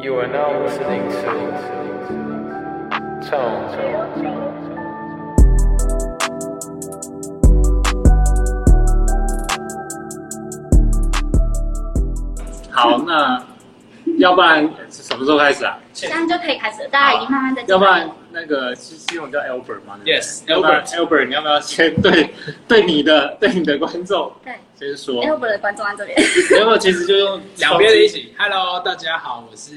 [0.00, 1.26] You are now listening to
[3.30, 3.68] Tone.
[12.70, 13.40] 好，那
[14.22, 15.76] 要不然什么时候开始啊？
[15.92, 17.64] 这样就可以开始了，大家已经慢慢在。
[17.66, 22.32] 要不然那个西西勇叫 Albert 吗 Yes，Albert Albert，你要不要先对
[22.68, 26.16] 对你的对你的观众对先说？Albert 的观众在这边。
[26.60, 28.32] 要不要其实就用两边的一起。
[28.38, 29.72] Hello，大家好，我是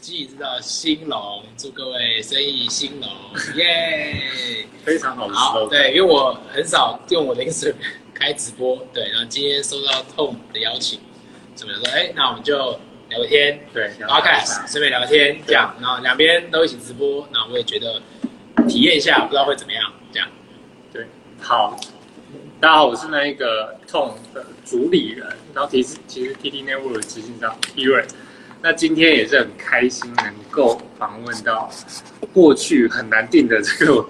[0.00, 3.08] 经济知道兴隆，祝各位生意兴隆，
[3.54, 4.66] 耶！
[4.82, 7.74] 非常好的好对，因为我很少用我的 Instagram
[8.12, 10.98] 开直播，对，然后今天收到 Tom 的邀请，
[11.54, 12.76] 所以我就说，哎，那我们就
[13.08, 18.02] 聊个天对，Podcast 顺便聊天，这样，然后两边都一起直播，那我也觉得
[18.68, 20.28] 体验一下，不知道会怎么样，这样。
[20.92, 21.06] 对，
[21.40, 21.74] 好，
[22.60, 28.06] 大家好，我是那一个 Tone 的主理人，然后其实其实 TT Network 的执行长 e r
[28.60, 31.70] 那今天也是很开心能够访问到
[32.34, 34.04] 过去很难订的这个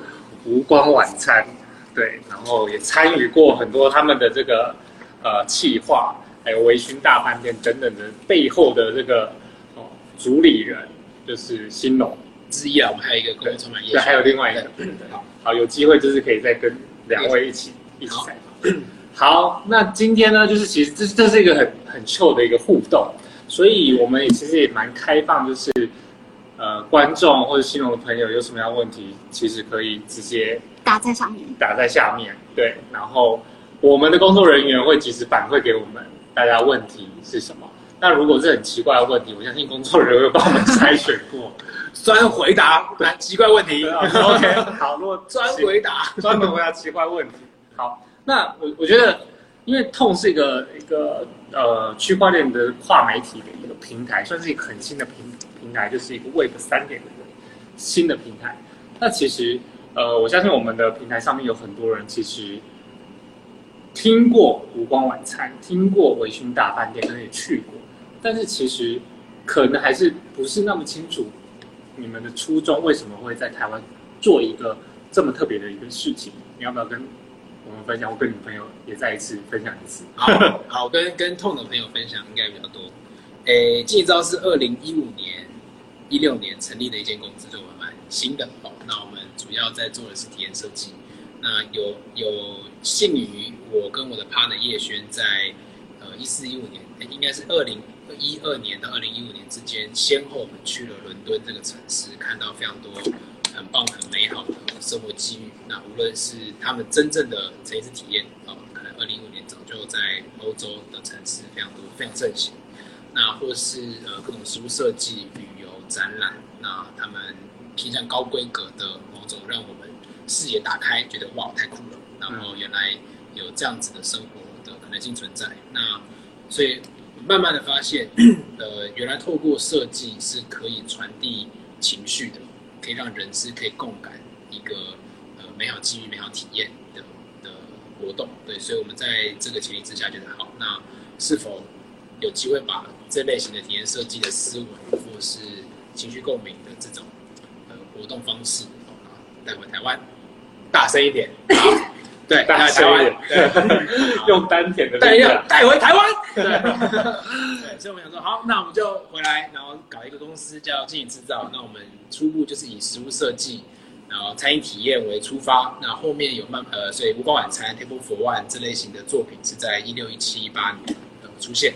[0.45, 1.47] 无光晚餐，
[1.95, 4.75] 对，然后也参与过很多他们的这个
[5.23, 6.17] 呃企划，
[6.49, 9.31] 还有微醺大饭店等等的背后的这个
[9.75, 9.85] 哦
[10.19, 10.79] 主理人，
[11.27, 12.17] 就是新龙。
[12.49, 16.75] 之一啊，我们还有一个公共充满业对，还有另外一个对，好，好，有机会就是可以再跟
[17.07, 18.75] 两位一起一起采访。
[19.15, 23.13] 好，那今天呢，就是其实这这是一个很很 chill 的一个互动，
[23.49, 25.71] 所以我们也其实也蛮开放，就是
[26.57, 31.45] 呃观众或者新龙的朋友有什么样的问题，其实可以直接打在上面。
[31.59, 33.45] 打在下面，对，然后
[33.83, 36.03] 我们的工作人员会及时反馈给我们
[36.39, 37.69] 大家问题是什么。
[37.99, 41.53] 那如果是很奇怪的问题，我相信工作人员会帮我们筛选过。
[42.05, 46.15] 专回答来奇怪问题 OK，好， 如果专回答。
[46.21, 47.35] 专门回答奇怪问题。
[47.75, 49.19] 好，那我我觉得，
[49.65, 55.15] 因为痛是一个一个呃区块链的跨媒体的一个平台，算是一个很新的平
[55.61, 57.25] 平台，就是一个 Web 三点零的
[57.77, 58.57] 新的平台。
[59.01, 59.59] 那其实
[59.95, 62.61] 呃，我相信我们的平台上面有很多人其实
[63.99, 67.75] 听过无光晚餐，听过微醺大饭店，可能也去过，
[68.23, 69.01] 但是其实
[69.45, 71.27] 可能还是不是那么清楚
[71.97, 73.83] 你们的初衷为什么会在台湾
[74.21, 74.79] 做一个
[75.11, 76.33] 这么特别的一个事情？
[76.59, 77.03] 你要不要跟
[77.67, 78.09] 我们分享？
[78.09, 80.05] 我跟你朋友也再一次分享一次。
[80.15, 82.83] 好，好，跟跟痛的朋友分享应该比较多。
[83.47, 85.49] 诶，记招是二零一五年、
[86.09, 88.71] 一六年成立的一间公司，就我们新的哦。
[88.87, 90.93] 那我们主要在做的是体验设计。
[91.41, 95.55] 那有有幸于我跟我的 partner 叶轩在
[96.01, 97.81] 呃一四一五年，应该是二零
[98.19, 102.93] 一二年到二零一五年之间，先后我们去了伦敦这个城市，看到非常多
[103.55, 105.51] 很棒、很美好的生活机遇。
[105.69, 112.53] 那无论是他们真正的城市体验，哦，可能二零一五年早就在欧洲的城市非常多、非常盛行。
[113.15, 117.35] 那或是呃各种食物设计、旅游、展览，那他们
[117.75, 119.88] 偏向高规格的某种让我们
[120.29, 121.99] 视野打开，觉得哇太酷了。
[122.21, 122.95] 然后原来
[123.35, 125.47] 有这样子的生活的可能性存在。
[125.73, 126.01] 那
[126.51, 126.81] 所以
[127.27, 128.11] 慢慢的发现，
[128.59, 131.49] 呃，原来透过设计是可以传递
[131.81, 132.41] 情绪的，
[132.83, 134.75] 可以让人是可以共感一个
[135.39, 137.03] 呃美好机遇、美好体验的
[137.43, 137.51] 的
[138.01, 138.29] 活动。
[138.45, 140.81] 对，所以我们在这个前提之下觉得好，那
[141.19, 141.63] 是否
[142.21, 144.67] 有机会把这类型的体验设计的思维，
[144.99, 145.39] 或是
[145.95, 147.05] 情绪共鸣的这种
[147.69, 148.93] 呃活动方式，哦
[149.45, 149.99] 带回台湾，
[150.71, 151.71] 大声一点，好，
[152.29, 155.43] 对，大台湾声一点，对， 用丹田的带要。
[155.49, 156.07] 带回台湾。
[156.35, 161.51] 对， 对，所以我们想说，好，那我们就回来，然后搞一个公司叫经营制造。
[161.53, 163.63] 那我们初步就是以食物设计，
[164.09, 165.79] 然后餐饮体验为出发。
[165.81, 171.73] 那后面有慢呃，所以无光晚餐、Table for One 这类型的作品是在一六、一七、一八年呃出现。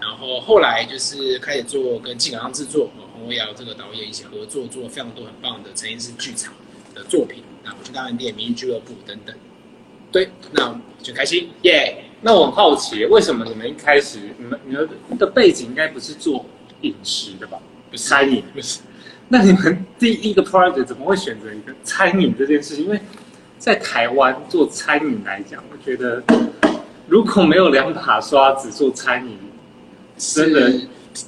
[0.00, 6.52] 然后后来就是开始做跟进港制作，呃洪维尧这个导演一起合作，做了非常多很棒的陈英式剧场
[6.92, 9.34] 的作品，那我去大饭店、民营俱乐部等等。
[10.10, 16.44] 对，那就开心，耶、那我很好奇，为什么你们一开始，你们你们的背景应该不是做
[16.82, 17.58] 饮食的吧？
[17.90, 18.44] 不是餐饮。
[18.54, 18.80] 不是。
[19.28, 22.84] 那你们第一个 project 怎么会选择一个餐饮这件事情？
[22.84, 23.00] 因为
[23.58, 26.22] 在台湾做餐饮来讲，我觉得
[27.06, 29.38] 如果没有两把刷子做餐饮，
[30.18, 30.72] 真的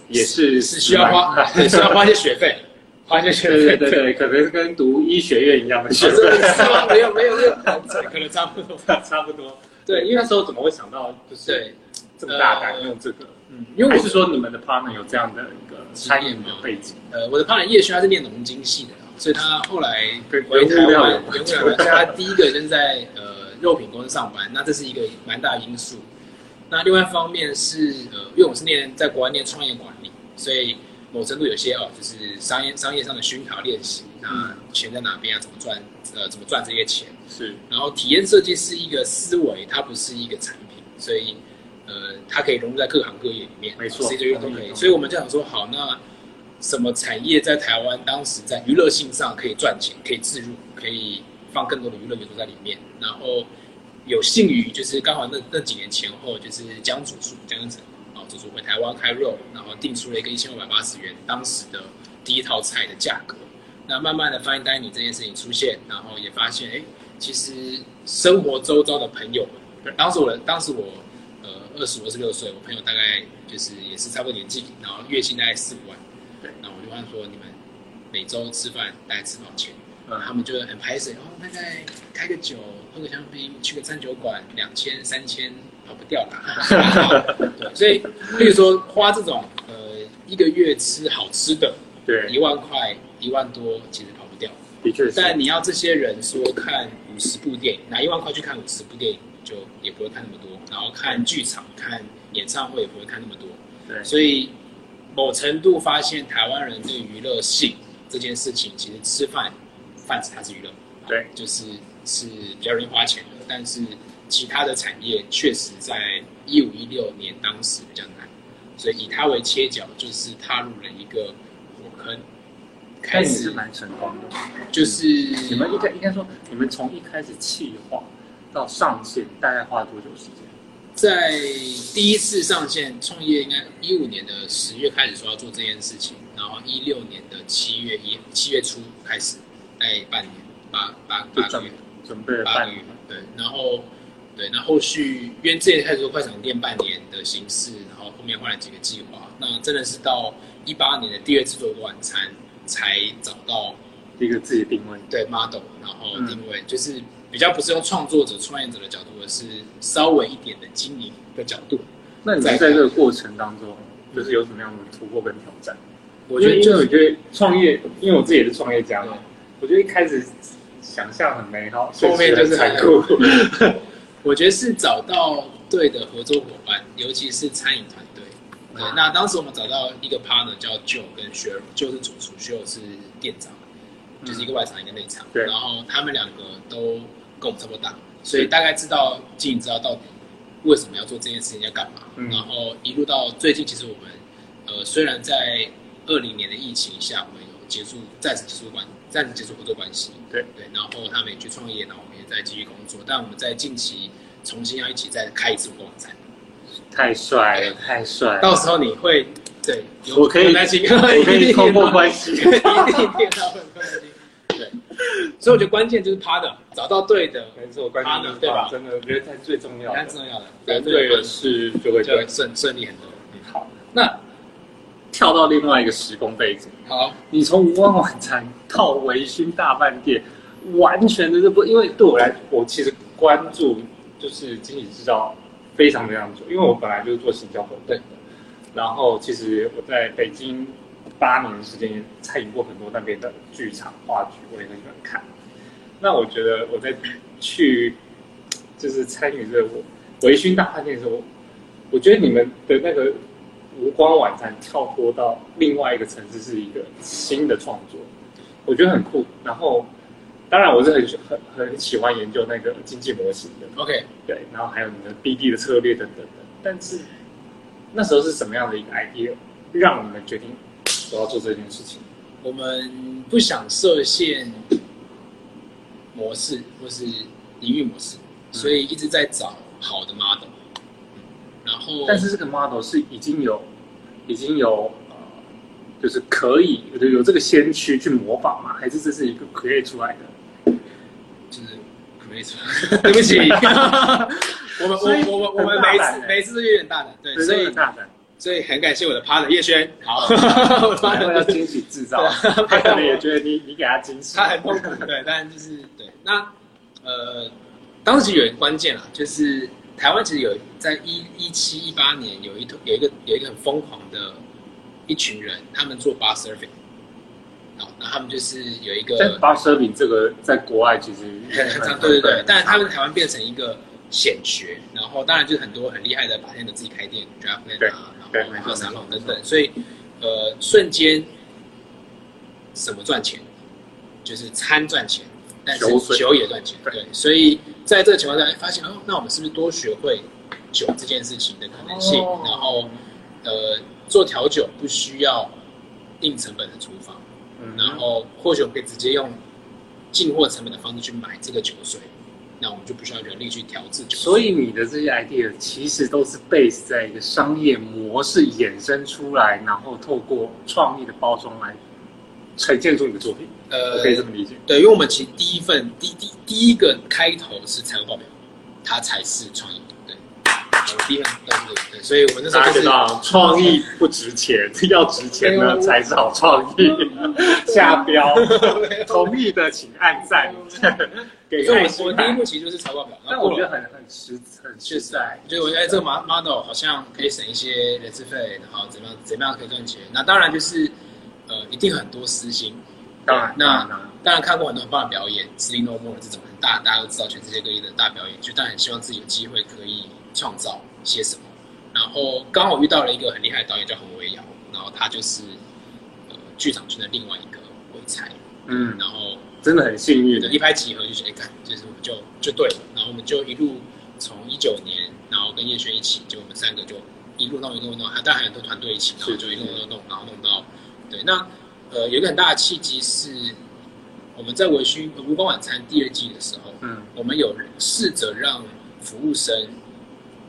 [0.08, 2.58] 也是是需要花，也，需要花一些学费，
[3.06, 6.86] 花一些学费，对对对对，可能跟读医学院一样的 学真的费，是吗？
[6.88, 7.50] 没有没有没有，
[8.10, 8.78] 可能差不多。
[9.04, 9.58] 差不多。
[9.86, 11.74] 对，因为那时候怎么会想到就是对，
[12.18, 13.26] 这么大胆用这个？
[13.50, 16.96] 嗯，因为我是说你们的 partner 有这样的一个餐饮的背景？
[17.10, 25.98] 呃，我的 partner 叶轩他是念农经系的，所以他后来跟回台湾，原物料有原物料，所以他第一个就是在呃肉品公司上班，那这是一个蛮大的因素。
[26.70, 30.78] 那另外一方面是呃，因为我是念在国外念创业管理，所以
[31.14, 35.40] 某程度有些哦，就是商业商业上的熏陶练习，那钱在哪边啊？
[35.40, 35.80] 怎么赚？
[36.12, 37.06] 呃，怎么赚这些钱？
[37.28, 41.36] 是然后体验设计是一个思维，它不是一个产品，所以
[41.86, 44.74] 呃，它可以融入在各行各业里面，没错谁这用都可以。
[44.74, 46.00] 所以我们就想说，好，那
[46.60, 51.22] 什么产业在台湾当时在娱乐性上可以赚钱，可以自入，可以
[51.52, 53.46] 放更多的娱乐元素在里面，然后
[54.04, 57.70] 有幸于就是刚好那那几年前后，就是江主树江恩
[58.24, 61.82] 成啊，主厨回台湾开肉，然后定出了一个一千五百八十元当时的
[62.24, 63.36] 第一套菜的价格。
[63.86, 66.82] 那慢慢的 fine dining 这件事情出现，然后也发现，哎，
[67.18, 69.46] 其实生活周遭的朋友
[69.84, 70.86] 们，当时我当时我
[71.42, 75.98] 呃二十五二十六岁，我朋友大概就是也是差不多年纪，然后月薪大概四五万，
[76.40, 77.46] 对，然后我就问说，你们
[78.10, 79.74] 每周吃饭大概吃多少钱？
[80.06, 81.82] 嗯他们就很排斥，哦，大概
[82.12, 82.56] 开个酒，
[82.94, 85.50] 喝个香槟，去个餐酒馆，两千三千
[85.86, 87.24] 跑不掉啦。
[87.38, 87.98] 对，所以
[88.38, 89.74] 比如说花这种呃
[90.26, 91.74] 一个月吃好吃的，
[92.06, 94.50] 对一对，万块一万多，其实跑不掉。
[94.82, 95.12] 的确是。
[95.16, 100.50] 但你要这些人说看五十部电影，拿一万块去看五十部电影，就也不会看那么多。
[100.70, 102.02] 然后看剧场、看
[102.32, 103.48] 演唱会也不会看那么多。
[103.86, 104.50] 对所以
[105.14, 107.76] 某程度发现台湾人对娱乐性
[108.08, 109.52] 这件事情，其实吃饭
[109.96, 110.70] 饭它是娱乐，
[111.06, 111.64] 对，就是
[112.04, 113.44] 是比较容易花钱的。
[113.46, 113.80] 但是
[114.28, 118.28] 其他的产业确实在一五一六年当时比较难，
[118.76, 121.34] 所以以它为切角，就是踏入了一个
[121.76, 122.18] 火坑，
[123.02, 124.36] 开始是蛮成功的。
[124.72, 128.02] 就是你们应该应该说，你们从一开始企划
[128.52, 130.44] 到上线，大概花了多久时间？
[130.94, 131.32] 在
[131.92, 139.38] 第一次上线创业，应该一五年的十月开始说要做这件事情，然后一六年的七月一七月初开始，
[139.78, 140.32] 大概半年
[140.70, 141.72] 八八八个月，
[142.06, 143.82] 准备了八个月半年。，对，然后
[144.36, 150.34] 对，那后续因为之前开始做快闪店半年的形式，然后后面换了几个计划，那真的是到
[150.64, 152.20] 一八年的第二次做晚餐
[152.66, 153.74] 才找到
[154.18, 154.98] 一个自己的定位。
[155.08, 157.00] 对 model，然后嗯定位、就是
[157.30, 159.44] 比较不是用创作者、创业者的角度，而是
[159.80, 161.78] 稍微一点的经营的角度。
[162.24, 163.76] 那你们在这个过程当中，
[164.16, 165.76] 就是有什么样的突破跟挑战？
[166.26, 169.18] 我觉得因为我觉得创业，因为我自己也是创业家嘛，
[169.60, 170.24] 我觉得一开始
[170.80, 173.04] 想象很美好，后面就是残酷。
[174.24, 178.24] 我觉得是找到对的合作伙伴，尤其是餐饮团队。
[178.74, 182.80] 对，啊那当时我们找到一个 partner 叫 Joe 跟 Cheryl，Joe 是主厨，Cheryl 是
[183.20, 183.52] 店长，
[184.24, 185.26] 就是一个外场一个内场。
[185.26, 187.00] 嗯对然后他们两个都
[187.38, 190.00] 跟我们差不多大，所以大概知道经营知道到底
[190.64, 192.00] 为什么要做这件事情要干嘛。
[192.16, 194.10] 嗯然后一路到最近，其实我们
[194.66, 195.68] 呃虽然在
[196.06, 200.10] 二零年的疫情下，我们有结束暂时结束关暂时结束合作关系。
[200.28, 204.10] 对对，然后他们也去创业，然后我们也在继续工作，但我们在近期
[204.42, 206.10] 重新要一起再开一次火锅晚餐。
[206.90, 208.40] 太帅了，太帅了！
[208.40, 209.28] 到时候你会
[209.62, 214.00] 对，有我可以有担心，我可以 通过关系 一定一定到很关心。
[214.48, 214.70] 对，
[215.38, 219.96] 所以我觉得关键就是 partner，找到对的，没错，关他键呢对吧真的，我觉得才最重要的。
[219.96, 222.26] 蛮重要的，人对的事就会对就会。
[222.26, 223.04] 顺顺利很多。
[223.32, 224.20] 嗯，好，那
[225.14, 230.20] 跳到另外一个时空背景，好，你从无光晚餐到微醺大饭店，
[230.72, 233.80] 完全的这不，因为对我来，我其实关注
[234.18, 235.32] 就是经济制造
[235.76, 238.02] 非常非常久，因为我本来就是做行销活动的，
[238.74, 240.66] 然后其实我在北京
[241.16, 245.22] 八年的时间也参与过很多那边的剧场话剧，我也很喜欢看。
[246.00, 246.92] 那我觉得我在
[247.38, 247.94] 去
[248.76, 249.68] 就是参与这个
[250.22, 251.22] 微醺大饭店的时候，
[251.92, 253.12] 我觉得你们的那个
[253.78, 258.00] 无光晚餐跳脱到另外一个城市，是一个新的创作，
[258.64, 259.24] 我觉得很酷。
[259.42, 259.84] 然后，
[260.48, 266.32] 当然我是很很很喜欢研究那个经济模型的，OK，对，然后还有你的 BD 的策略等等的。
[266.62, 267.00] 但是
[267.92, 269.34] 那时候是什么样的一个 idea
[269.72, 270.50] 让你们决定
[271.12, 272.00] 我要做这件事情？
[272.42, 274.52] 我们不想设限
[276.14, 277.04] 模式或是
[277.60, 278.18] 营运模式，
[278.52, 280.48] 所以一直在找好的 model。
[281.64, 283.62] 然后，但是这个 model 是已经有
[284.26, 285.16] 已经有呃，
[286.02, 288.74] 就是可以有有这个先驱去模仿嘛？
[288.78, 290.72] 还是这是一个 create 出来的？
[291.50, 291.78] 就是
[292.30, 292.58] 没错，
[293.02, 293.38] 对不起，
[294.82, 300.26] 我们我我我我们每次每一次都有点大胆，对，所以很大胆，所以很感谢我的 partner 叶轩，好，
[300.88, 302.28] 我的 partner 要惊喜制造，
[302.68, 306.08] 他可能也觉得你你给他惊喜，他很痛苦，对，但就是对。
[306.24, 306.40] 那
[307.04, 307.48] 呃，
[308.02, 314.34] 当时有一个关键啦，就是台湾其实有在一一七一八年有一头有一个有一个很疯狂的
[315.06, 316.68] 一群人，他们做 bar surfing，
[317.78, 321.22] 好，那他们就是有一个但 bar serving 这个在国外其实
[321.80, 323.78] 很对对对，但是他们台湾变成一个
[324.10, 328.12] 显学，然后当然就是很多很厉害的 bartender 自己开店 d r a f t m a 对 n 啊，
[328.52, 329.70] 然后沙龙等等，所以
[330.20, 331.24] 呃瞬间
[332.74, 333.40] 什么赚钱，
[334.22, 335.24] 就是餐赚钱，
[335.64, 340.20] 但是酒酒也赚钱，对对，所以在这个情况下，哎，发现哦，那我们是不是多学会
[340.70, 342.88] 酒这件事情的可能性，哦然后
[343.44, 343.78] 呃
[344.08, 345.50] 做调酒不需要
[346.20, 347.16] 硬成本的厨房。
[347.62, 349.32] 嗯然后或许我们可以直接用
[350.10, 352.00] 进货成本的方式去买这个酒水，
[352.60, 354.18] 那我们就不需要人力去调制酒。
[354.18, 361.74] 所以你的这些 idea 其实都是 base 在一个商业模式衍生出来，然后透过创意的包装来
[362.56, 363.48] 呈现出你的作品。
[363.70, 364.54] 呃我可以这么理解。
[364.66, 368.24] 对，因为我们其实第一份第第第一个开头是财务报表，
[368.84, 369.80] 它才是创意。
[370.06, 370.14] 对，
[370.92, 376.90] 我们第一份都是这个对，所以我那时候大家就是知道，创意不值钱， 要值钱呢才是好创意。
[377.66, 378.34] 下标，
[379.08, 380.54] 同意的请按赞，
[381.50, 382.44] 给所以我我第一步。
[382.44, 390.00] 其实就是财务报表，然但我觉得很很实很实在，就我觉得这个 mo- model 好像可以省一些人事费，然后怎么样怎么样可以赚钱。
[390.12, 390.88] 那当然就是
[391.48, 392.74] 呃，一定很多私心。
[393.26, 393.88] 当然那
[394.22, 401.42] 当然看过很多很棒的表演 s l e No More 这种很大，大家都知道全世界各地的大表演，就当然很希望自己有机会可以创造些什么。
[401.94, 405.44] 然后刚好遇到了一个很厉害的导演叫洪维尧，然后他就是
[406.28, 407.60] 呃剧场圈的另外一个
[407.92, 408.30] 鬼才，
[408.66, 413.80] 嗯，然后真的很幸运的，一拍即合，就觉得哎，看，就是我们就就对了，然后我们就一路
[414.18, 416.96] 从一九年，然后跟叶轩一起，就我们三个就
[417.38, 420.64] 一路弄一路弄，还当然还有很多团队一起，然后就一路弄弄，然后弄到
[421.14, 421.46] 对，那
[421.90, 423.30] 呃有一个很大的契机是
[424.36, 428.64] 我们在微醺呃无光晚餐第二季的时候，嗯，我们有试着让
[429.00, 429.68] 服务生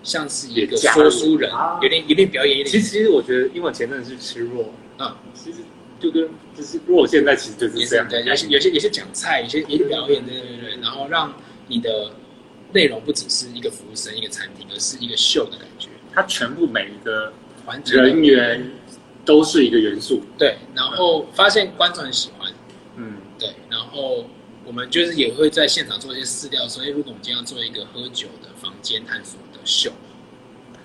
[0.01, 5.15] 像是一个说书人啊，有点有点表演，有点其实其实我觉得，因为我前阵子是吃肉，嗯。
[5.35, 5.59] 其实
[5.99, 11.33] 就跟就是肉现在其实就是这样，对，有些有些有些讲菜，有些有些表演，对对对，然后让
[11.67, 12.11] 你的
[12.73, 17.31] 内容不只是一个服务生、一个餐厅，而是一个秀的感觉，它全部每一个
[17.65, 18.71] 环节人员
[19.25, 22.51] 都是一个元素，对，然后发现观众很喜欢，
[22.95, 24.25] 嗯，对，然后
[24.63, 29.91] 我们就是也会在现场做一些试调，所以如果我们今天要做一个喝酒的房间探索的秀，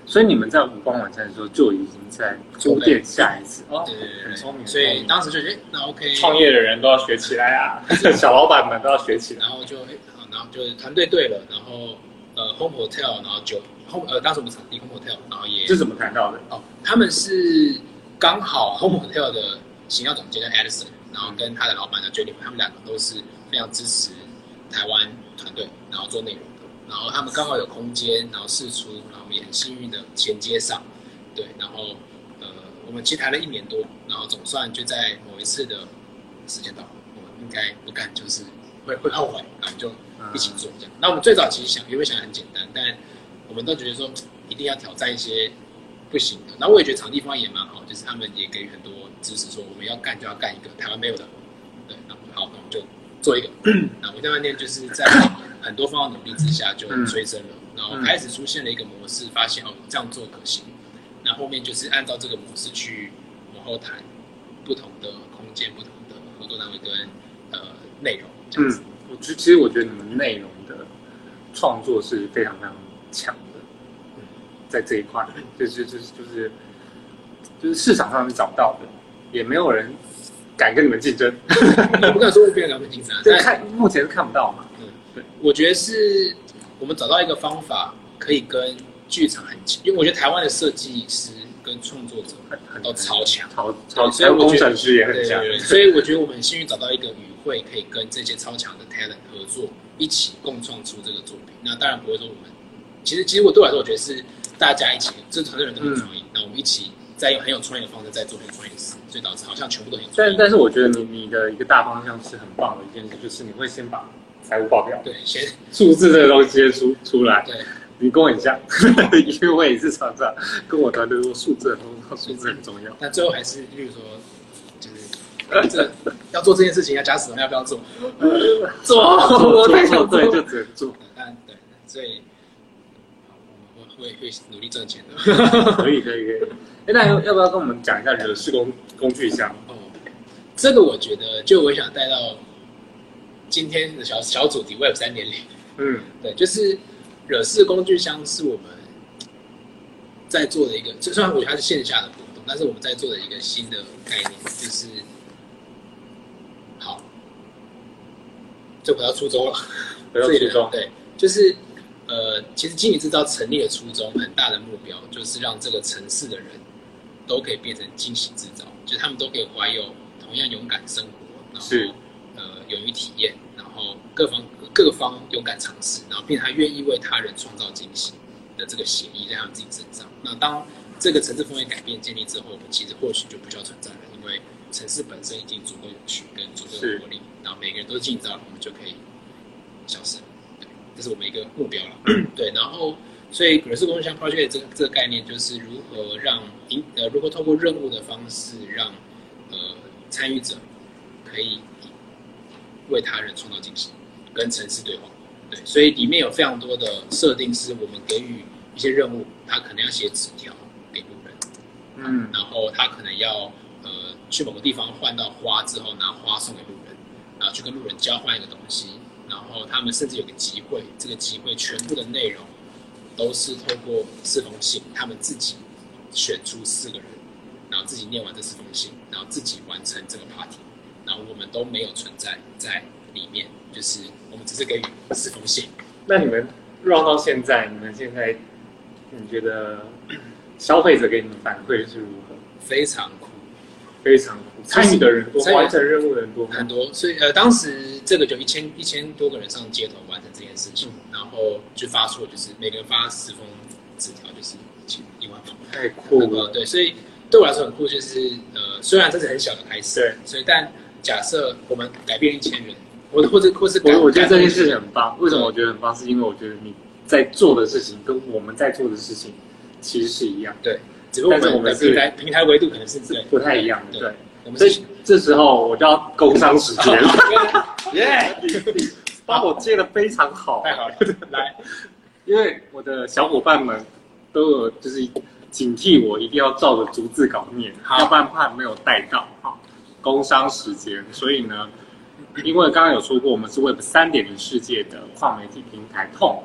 [0.06, 3.62] 所以你们在五光晚餐的时候就已经在铺垫下一次。
[3.68, 4.24] 哦对对对。
[4.24, 7.84] 很聪明，所以当时就觉得，哎那 OK，创业的人都要学起来啊，
[8.16, 9.40] 小老板们都要学起来。
[9.46, 11.96] 然后就哎好，然后就是团队对了，然后
[12.34, 16.40] 呃 Home Hotel，然后酒 Home 呃当时我们场地 Home Hotel，然后也这怎么谈到的？
[16.48, 17.76] 哦，他们是
[18.20, 19.58] 刚好 Home Hotel 的
[19.88, 24.10] 行销总监叫 Edison，然后跟他的老板叫 Jennifer，他们两个都是非常支持
[24.70, 26.68] 台湾团队，然后做内容的。
[26.86, 30.82] 然后他们刚好有空间，然后试出，然后我们也很幸运的衔接上，
[31.34, 31.96] 对，然后
[32.40, 32.46] 呃，
[32.86, 35.88] 我们其实谈了一年多，然后总算就在某一次的
[36.46, 38.44] 时间到了，我们应该不干就是
[38.84, 39.90] 会会后悔，然后就
[40.34, 40.92] 一起做这样。
[41.00, 42.84] 那我们最早其实想因为想很简单，但
[43.48, 44.10] 我们都觉得说
[44.50, 45.50] 一定要挑战一些
[46.10, 46.54] 不行的。
[46.58, 51.26] 然后我也觉得场地方也蛮好，就是他们也给予很多支持，说我们要干就要干一个台湾没有的，
[51.88, 52.82] 对，那好，那我们就
[53.22, 53.48] 做一个。
[54.00, 55.04] 那我在饭店就是在
[55.62, 60.64] 很多方的努力之下就催生了，然后开始出现了一个模式，发现哦这样做可行。
[61.22, 63.12] 那后面就是按照这个模式去
[63.54, 64.02] 往后谈
[64.64, 66.90] 不同的空间、不同的合作单位跟
[67.50, 67.68] 呃
[68.00, 68.80] 内容这样子。
[68.80, 70.86] 嗯，我觉其实我觉得你们内容的
[71.52, 72.74] 创作是非常非常
[73.12, 73.49] 强的，嗯，
[74.70, 75.26] 在这一块，
[75.58, 76.50] 就是就是就是
[77.62, 78.88] 就是市场上是找不到的，
[79.32, 79.92] 也没有人
[80.56, 81.30] 敢跟你们竞争，
[82.02, 84.64] 也不敢说别人两分竞争啊，就 但看目前是看不到嘛。
[84.78, 84.86] 嗯
[85.42, 86.36] 我觉得是
[86.78, 88.76] 我们找到一个方法，可以跟
[89.08, 101.56] 剧场很近，因为我觉得台湾的设计师跟创作者很很都超强，超超对所以我觉得工程师也很强对对，对，所以我觉得我们很幸运找到一个语会，可以跟这些超强的 talent 合作，一起共创出这个作品。
[101.64, 102.50] 那当然不会说我们，
[103.02, 104.22] 其实其实我对我来说，我觉得是
[104.60, 110.04] 大家一起，这团队人都很创意，那我们一起再用很有创意的方式再做很创意的事，所以导致好像全部都很。
[110.14, 114.08] 但但是我觉得你你的一个大方向是很棒的一件事，就是你会先把
[114.44, 117.42] 财务报表、对，先 数字这个东西先出出来。
[117.46, 117.56] 对。
[118.02, 118.58] 你跟我很像，
[119.26, 120.34] 因为我也是常常
[120.66, 122.90] 跟我团队说数字很重要，数字很重要。
[122.98, 124.00] 但最后还是，例如说，
[124.80, 125.90] 就是这
[126.32, 127.78] 要做这件事情要加死，要不要做？
[128.82, 130.94] 做，我太想做对，就只能做。
[131.14, 131.54] 但对，
[131.86, 132.22] 所以
[134.00, 135.16] 我也会会努力赚钱的。
[135.74, 136.50] 可以可以可以。
[136.86, 139.54] 哎，那要要不要跟我们讲一下惹事工工具箱？
[139.68, 139.74] 哦，
[140.56, 142.36] 这个我觉得，就我想带到
[143.48, 145.34] 今天的小小主题 Web 三点零。
[145.76, 146.78] 嗯对，就是
[147.28, 148.64] 惹事工具箱是我们
[150.28, 154.86] 在做的一个，就虽然我觉得它是线下的活动，但是我们在做的一个新的概念，就是
[156.78, 157.02] 好，
[158.82, 159.52] 就回到初中了。
[160.12, 160.68] 回到初中。
[160.70, 161.54] 对，就是
[162.10, 166.46] 呃，其实经理制造成立的初衷很大的目标就是让这个城市的人
[167.24, 171.10] 都可以变成惊喜制造，就是他们都可以怀有同样勇敢生活，
[171.52, 171.88] 然后是
[172.34, 174.42] 呃勇于体验，然后各方
[174.74, 178.14] 各方勇敢尝试，然后并且他愿意为他人创造惊喜
[178.58, 180.04] 的这个协议在他们自己身上。
[180.22, 180.66] 那当
[180.98, 188.96] 这个城市氛围改变建立之后，我们其实或许就不需要存在了，因为城市本身已经足够有趣跟足够有活力，然后每个人都是进造了，我们就可以
[189.86, 190.24] 消失了。
[190.24, 190.29] 对，
[191.00, 191.90] 这是我们一个目标了。
[192.36, 192.94] 对，然后
[193.32, 198.88] 所以可是共享 project 这个这个概念就是如何让引呃如何透过任务的方式让
[199.50, 199.58] 呃
[200.10, 200.56] 参与者
[201.24, 201.60] 可以
[202.90, 203.88] 为他人创造惊喜，
[204.34, 205.04] 跟城市对话。
[205.50, 208.44] 对，所以里面有非常多的设定，是我们给予
[208.76, 210.52] 一些任务，他可能要写纸条
[210.92, 211.34] 给路人，
[211.96, 213.50] 嗯，然后他可能要
[213.82, 213.90] 呃
[214.28, 216.94] 去某个地方换到花之后拿花送给路人，
[217.38, 218.90] 然后去跟路人交换一个东西，
[219.30, 222.44] 然后他们甚至有个集会，这个集会全部的内容
[223.16, 225.54] 都是透过四封信，他们自己
[226.10, 227.06] 选出四个人，
[227.70, 230.58] 然后自己念完这四封信，然后自己完成这个 party，
[231.06, 232.82] 然后我们都没有存在在
[233.14, 234.00] 里面，就是
[234.32, 234.82] 我们只是给予
[235.12, 235.68] 四封信。
[236.06, 236.48] 那你们
[236.82, 238.36] run 到现在，你们现在
[239.10, 239.86] 你觉得
[240.58, 242.34] 消费者给你们反馈是如何？
[242.60, 243.28] 非常酷，
[244.02, 253.40] 非常酷，参与的人多，完成任务的人多很多，所以呃，当时这个就一千一千多个人上街头完成这件事情，然后就发出了就是每个人发十封
[253.98, 254.56] 纸条，就是
[255.20, 255.54] 一万封。
[255.72, 256.94] 太酷了，那个对，所以
[257.30, 258.18] 对我来说很酷，就是
[258.54, 262.74] 呃，虽然这是很小的开始，对，所以但假设我们改变一千人，
[263.12, 265.16] 或或者或是改我我觉得这件事情很棒。
[265.20, 265.94] 为什么我觉得很棒？
[265.94, 266.74] 是因为我觉得你
[267.06, 269.32] 在做的事情跟我们在做的事情
[269.80, 270.80] 其实是一样，对，
[271.12, 273.00] 只不过我们平台平台维度可能是
[273.30, 273.98] 不太一样的。
[273.98, 274.12] 对
[274.44, 274.68] 我们这
[275.04, 277.08] 这时候我就要工商时间了，
[277.92, 278.36] 耶，
[279.26, 280.94] 帮我接的非常好，太好了，
[281.30, 281.54] 来，
[282.24, 283.84] 因为我的小伙伴们
[284.32, 285.06] 都有就是
[285.50, 289.26] 警惕我一定要照着逐字稿念，要不然怕没有带到。
[289.42, 289.54] 哈，
[290.00, 291.68] 工商时间，所以呢，
[292.44, 296.42] 因为刚刚有说过，我们是 Web 三点零世界的跨媒体平台痛，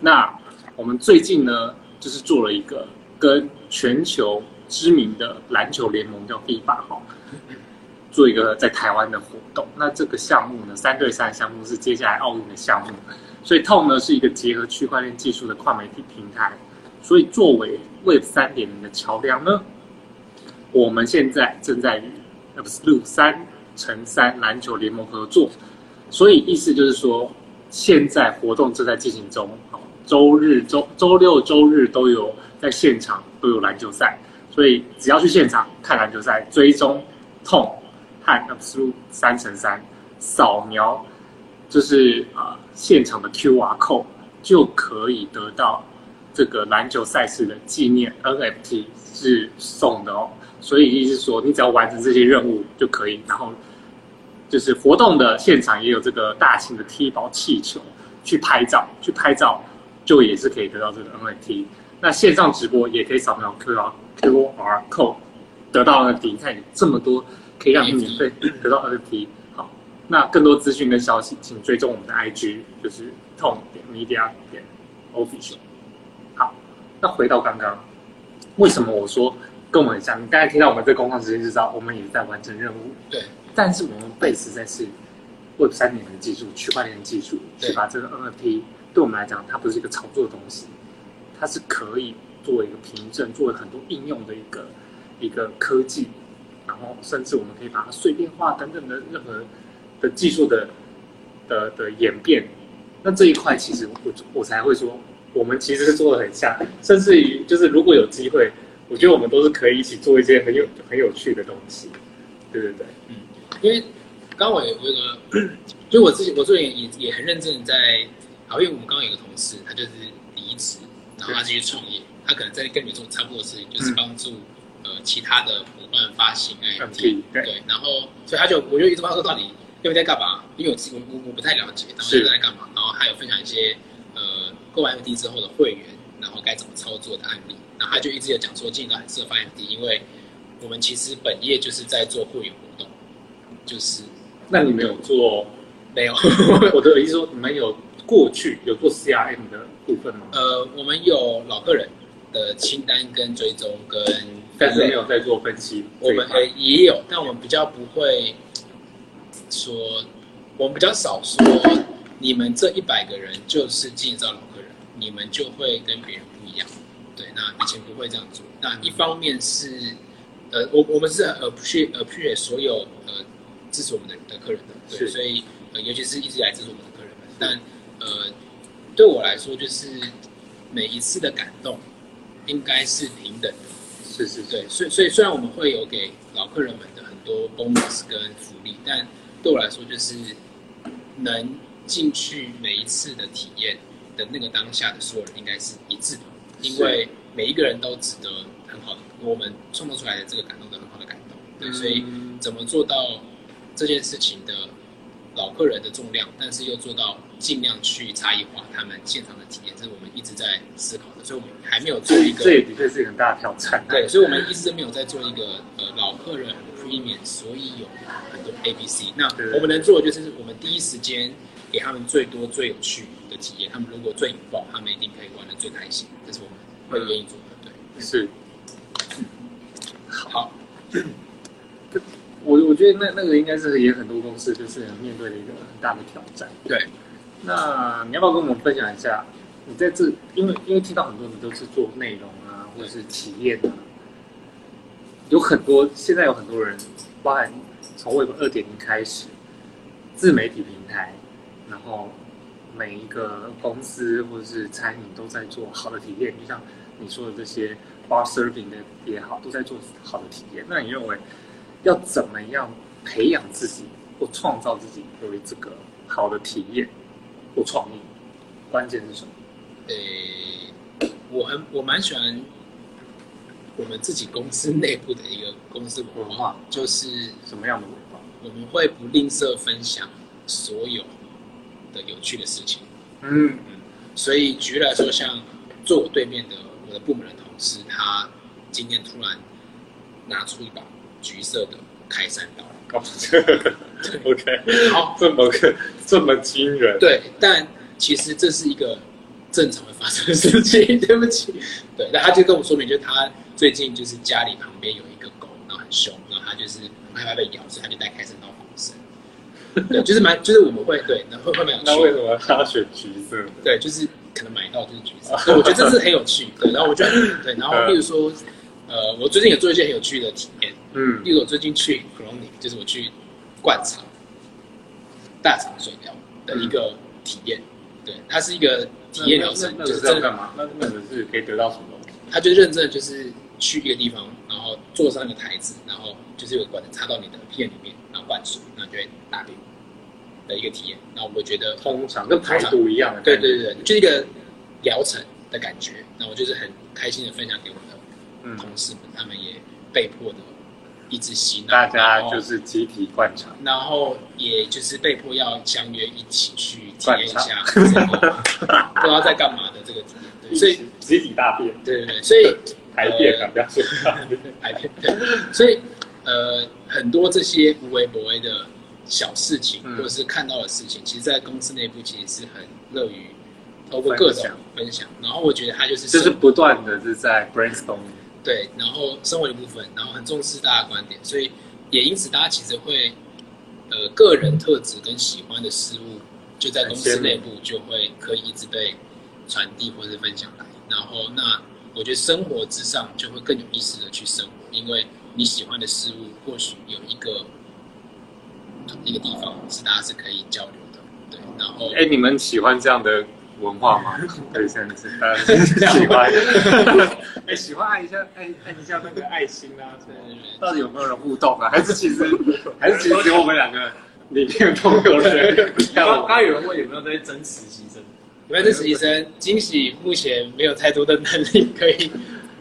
[0.00, 0.32] 那
[0.76, 2.86] 我们最近呢，就是做了一个
[3.18, 6.98] 跟全球知名的篮球联盟叫 FIBA 哈，
[8.10, 9.66] 做一个在台湾的活动。
[9.76, 12.94] 那这个项目呢，三对三项目是接下来奥运的项目，
[13.44, 16.50] 所以 Tom 呢是一个结合区块链技术的跨媒体平台。
[17.02, 19.62] 所以作为 Web 三点零的桥梁呢，
[20.72, 22.10] 我们现在正在与
[22.56, 25.50] Absolute 三乘三篮球联盟合作。
[26.08, 27.30] 所以意思就是说，
[27.68, 34.18] 现在活动正在进行中，好，周日、周周六、周日都有在现场都有篮球赛，
[34.52, 37.02] 所以只要去现场看篮球赛，追踪
[37.42, 37.74] 痛
[38.22, 39.82] 和 Absolute 三乘三，
[40.18, 41.04] 扫描
[41.68, 44.04] 就是啊、呃现场的 QR code
[44.42, 45.84] 就可以得到
[46.32, 50.30] 这个篮球赛事的纪念 NFT 是送的哦。
[50.60, 53.52] 所以意思是说，你只要完成这些任务就可以，然后
[54.48, 57.80] 就是活动的现场也有这个大型的踢包气球
[58.24, 59.62] 去拍照，去拍照
[60.04, 61.64] 就也是可以得到这个 NFT。
[62.00, 65.16] 那线上直播也可以扫描 QR QR code
[65.70, 66.32] 得到 NFT。
[66.32, 67.24] 你看有这么多
[67.58, 68.32] 可以让你免费
[68.62, 69.28] 得到 NFT。
[69.54, 69.70] 好，
[70.08, 74.62] 那更多资讯跟消息，请追踪我们的 IG，就是痛点 media 点
[75.14, 75.56] official。
[76.34, 76.54] 好，
[77.00, 77.78] 那回到刚刚，
[78.56, 79.36] 为什么我说
[79.70, 80.22] 跟我们很像？
[80.22, 82.92] 你刚才听到我们这工作时间就知道，我们也在完成任务。
[83.10, 83.22] 对，
[83.54, 84.86] 但是我们 base 在是
[85.58, 88.62] Web 三点零技术、区块链的技术，对去把这个 NFT
[88.94, 90.66] 对我们来讲，它不是一个炒作的东西，
[91.38, 94.66] 它是可以作为一个凭证，作为很多应用的一个
[95.20, 96.08] 一个科技，
[96.66, 99.44] 然后甚至我们可以把它碎片化等等的任何
[100.00, 100.68] 的技术的
[101.48, 102.48] 的的演变。
[103.02, 104.98] 那这一块其实我我才会说，
[105.32, 108.52] 我们其实是做的很像，甚至于就是如果有机会，
[108.88, 111.88] 我觉得我们都是可以一起做一些很有很有趣的东西，
[112.52, 112.86] 对对对。
[113.60, 113.82] 因为
[114.36, 115.48] 刚我有我有个，
[115.88, 117.74] 就我自己我最近也也很认真在，
[118.46, 119.90] 好，因为我们刚刚有个同事，他就是
[120.34, 120.78] 离职，
[121.18, 124.30] 然后他继续创业，他可能在跟你做差不多的事情，就是嗯帮助、
[124.84, 129.42] 呃其他的伙伴发行 NFT，NFT 对对，然后所以他就我就一直问他说到底
[129.82, 130.44] 因为在干嘛？
[130.56, 132.68] 因为我我我我不太了解，然后是在干嘛？
[132.74, 133.76] 然后还有分享一些
[134.14, 135.86] 呃购买 NFT 之后的会员，
[136.20, 140.02] 然后该怎么操作的案例，然后他就一直有讲说，进到很适合发 NFT，因为
[140.60, 142.88] 我们其实本业就是在做会员活动，
[143.66, 144.04] 就是
[144.48, 145.46] 那你没有做？
[145.94, 146.14] 没有。
[146.72, 150.28] 我的意思说，你们有过去有做 CRM 的部分吗？
[150.32, 151.88] 呃，我们有老客人
[152.32, 154.02] 的清单跟追踪跟
[154.58, 155.84] 但是没有在做分析。
[156.00, 158.34] 我们呃也有，但我们比较不会
[159.50, 160.04] 说，
[160.56, 161.38] 我们比较少说
[162.18, 164.66] 你们这一百个人就是经营造老客人，
[164.96, 166.68] 你们就会跟别人不一样。
[167.16, 168.44] 对，那以前不会这样做。
[168.60, 169.96] 那一方面是，
[170.50, 173.12] 呃，我我们是 appreciate appreciate 所有呃
[173.70, 175.42] 支持我们的的客人的，对，是所以
[175.74, 177.28] 呃，尤其是一直以来支持我们的客人们。
[177.38, 177.60] 但
[178.00, 178.32] 呃，
[178.94, 179.88] 对我来说，就是
[180.70, 181.78] 每一次的感动
[182.46, 183.58] 应该是平等的。
[184.04, 189.06] 是是是，对，所以所以虽然我们会有给老客人们的很多 bonus 跟福利，但
[189.42, 190.14] 对我来说就是
[191.18, 193.78] 能进去每一次的体验
[194.16, 196.22] 的那个当下的所有人应该是一致的，
[196.60, 198.28] 因为每一个人都值得
[198.66, 201.38] 很好的，我们创造出来的这个感动的很好的感动。
[201.58, 203.22] 对，所以嗯怎么做到
[203.74, 204.68] 这件事情的
[205.36, 213.84] 老客人的重量，但是又做到尽量去差异化他们现场的体验，这是我们一直在思考的，所以我们还没有做一个这也的确是一个很大的挑战。
[213.88, 217.88] 对，所以我们一直都没有在做一个呃老客人 premium，所以有
[218.30, 219.12] 很多 A、B、C。
[219.16, 221.32] 那我们能做的就是我们第一时间
[221.72, 226.56] 给他们最多最有趣的体验，他们如果最引爆，他们一定可以玩的最开心，这是我们
[226.88, 227.72] 会愿意做的。
[227.96, 228.28] 对，是
[230.08, 230.52] 好，
[232.44, 236.48] 我我觉得那那个应该是也很多公司就是面对的一个很大的挑战。
[236.64, 236.86] 对，
[237.44, 239.24] 那你要不要跟我们分享一下？
[239.64, 243.70] 你在这，因为因为听到很多你都是做内容啊，或者是体验啊，
[245.28, 246.76] 有很多现在有很多人，
[247.22, 247.52] 包含
[247.96, 249.28] 从 Web 二点零开始，
[250.16, 251.14] 自媒体平台，
[251.70, 252.10] 然后
[252.76, 256.60] 每一个公司或者是餐饮都在做好的体验，就像
[256.98, 257.76] 你说的这些
[258.08, 260.64] bar serving 的也好，都在做好的体验。
[260.68, 261.16] 那你认为
[261.84, 262.68] 要怎么样
[263.04, 263.84] 培养自己
[264.18, 265.70] 或创造自己有这个
[266.08, 266.88] 好的体验
[267.54, 268.00] 或创意？
[268.70, 269.32] 关键是什么？
[269.88, 272.40] 呃，我很我蛮喜欢
[273.76, 278.20] 我们自己公司内部的一个公司文化就是什么样的文化？
[278.42, 280.08] 我们会不吝啬分享
[280.46, 281.04] 所有
[281.92, 282.82] 的有趣的事情。
[283.22, 283.58] 嗯，
[284.14, 285.40] 所以举例来说，像
[285.84, 286.56] 坐我对面的
[286.88, 288.28] 我的部门的同事，他
[288.70, 289.38] 今天突然
[290.26, 290.82] 拿出一把
[291.20, 292.64] 橘色的开山刀，
[294.24, 295.74] OK，好，这么个
[296.06, 297.66] 这么惊人，，对，但
[297.98, 298.98] 其实这是一个
[299.50, 301.54] 正常的发生的事情， 对不起，
[301.96, 306.80] 对，那他就跟我说明，就是他最近就是家里旁边有一个狗，然后很凶，然后他就是
[307.14, 308.94] 很害怕被咬，所以他就带开山刀防身。
[309.88, 311.92] 对， 就是蛮，就是我们会对，然后会蛮有趣的。
[311.92, 313.48] 那为什么他选橘色的？
[313.64, 316.48] 对，就是可能买到就是橘色，对，我觉得这是很有趣。
[316.58, 317.10] 对，然后我觉得
[317.42, 318.30] 对，然后例如说，
[318.88, 323.10] 呃，我最近也做一些很有趣的体验，嗯例如我最近去 c r o n i 就是我去
[323.62, 324.04] 灌肠
[325.40, 326.12] 大肠水疗
[326.44, 326.94] 的一个
[327.24, 327.62] 体验，
[328.04, 330.52] 对，它是一个体验疗程，就是真干嘛？
[330.56, 332.18] 那那个是可以得到什么东西？
[332.30, 339.56] 它就认真的就是去一个地方，然后坐上一个台子，然后就是有个管子插到你的片里面，然后灌水，然后就会大便
[340.48, 340.98] 的一个体验。
[341.14, 344.24] 那我觉得通常跟排毒一样的，对对对，就是一个
[344.82, 346.04] 疗程的感觉。
[346.18, 347.98] 那我就是很开心的分享给我的
[348.44, 349.54] 嗯，同事们，他们也
[349.92, 350.38] 被迫的
[351.12, 358.34] 一直洗脑，大家就是集体灌肠，然后也就是被迫要相约一起去体验一灌下这个
[358.94, 360.32] 不知道在干嘛的这个体验。
[360.40, 362.56] 对，所以集体大便、对对对，所以
[362.96, 363.82] 排便啊，不要说
[364.60, 364.90] 排便。
[365.52, 365.80] 所以
[366.24, 368.64] 呃，很多这些无微不微的
[369.04, 373.26] 小事情，嗯或者是看到的事情，其实，在公司内部其实是很乐于
[373.90, 375.08] 透过各种分享分享。
[375.20, 377.98] 然后我觉得他就是就是不断的是在 brainstorming，
[378.44, 381.50] 对，然后生活的一部分，然后很重视大家观点，所以
[381.90, 383.12] 也因此大家其实会
[383.90, 386.20] 呃个人特质跟喜欢的事物，
[386.58, 388.96] 就在公司内部就会可以一直被
[389.46, 390.66] 传递或是分享来。
[390.88, 391.62] 然后那
[391.94, 397.46] 我觉得生活之上就会更有意识的去生活，因为你喜欢的事物或许有一个
[399.04, 400.98] 一个地方是大家是可以交流的，
[401.30, 403.24] 对，然后哎，你们喜欢这样的
[403.62, 404.18] 文化吗？
[404.52, 406.30] 对，现在是大家喜欢。
[407.46, 411.68] 哎，喜欢按一下，按按一下那个爱心啊，对对对到底有没有人互动啊？
[411.70, 412.24] 还是其实
[412.78, 413.90] 还是其实只有我们两个
[414.30, 418.02] 里面都有人刚刚有人问有没有在争实习生，
[418.48, 422.10] 你们这实习生，惊喜目前没有太多的能力可以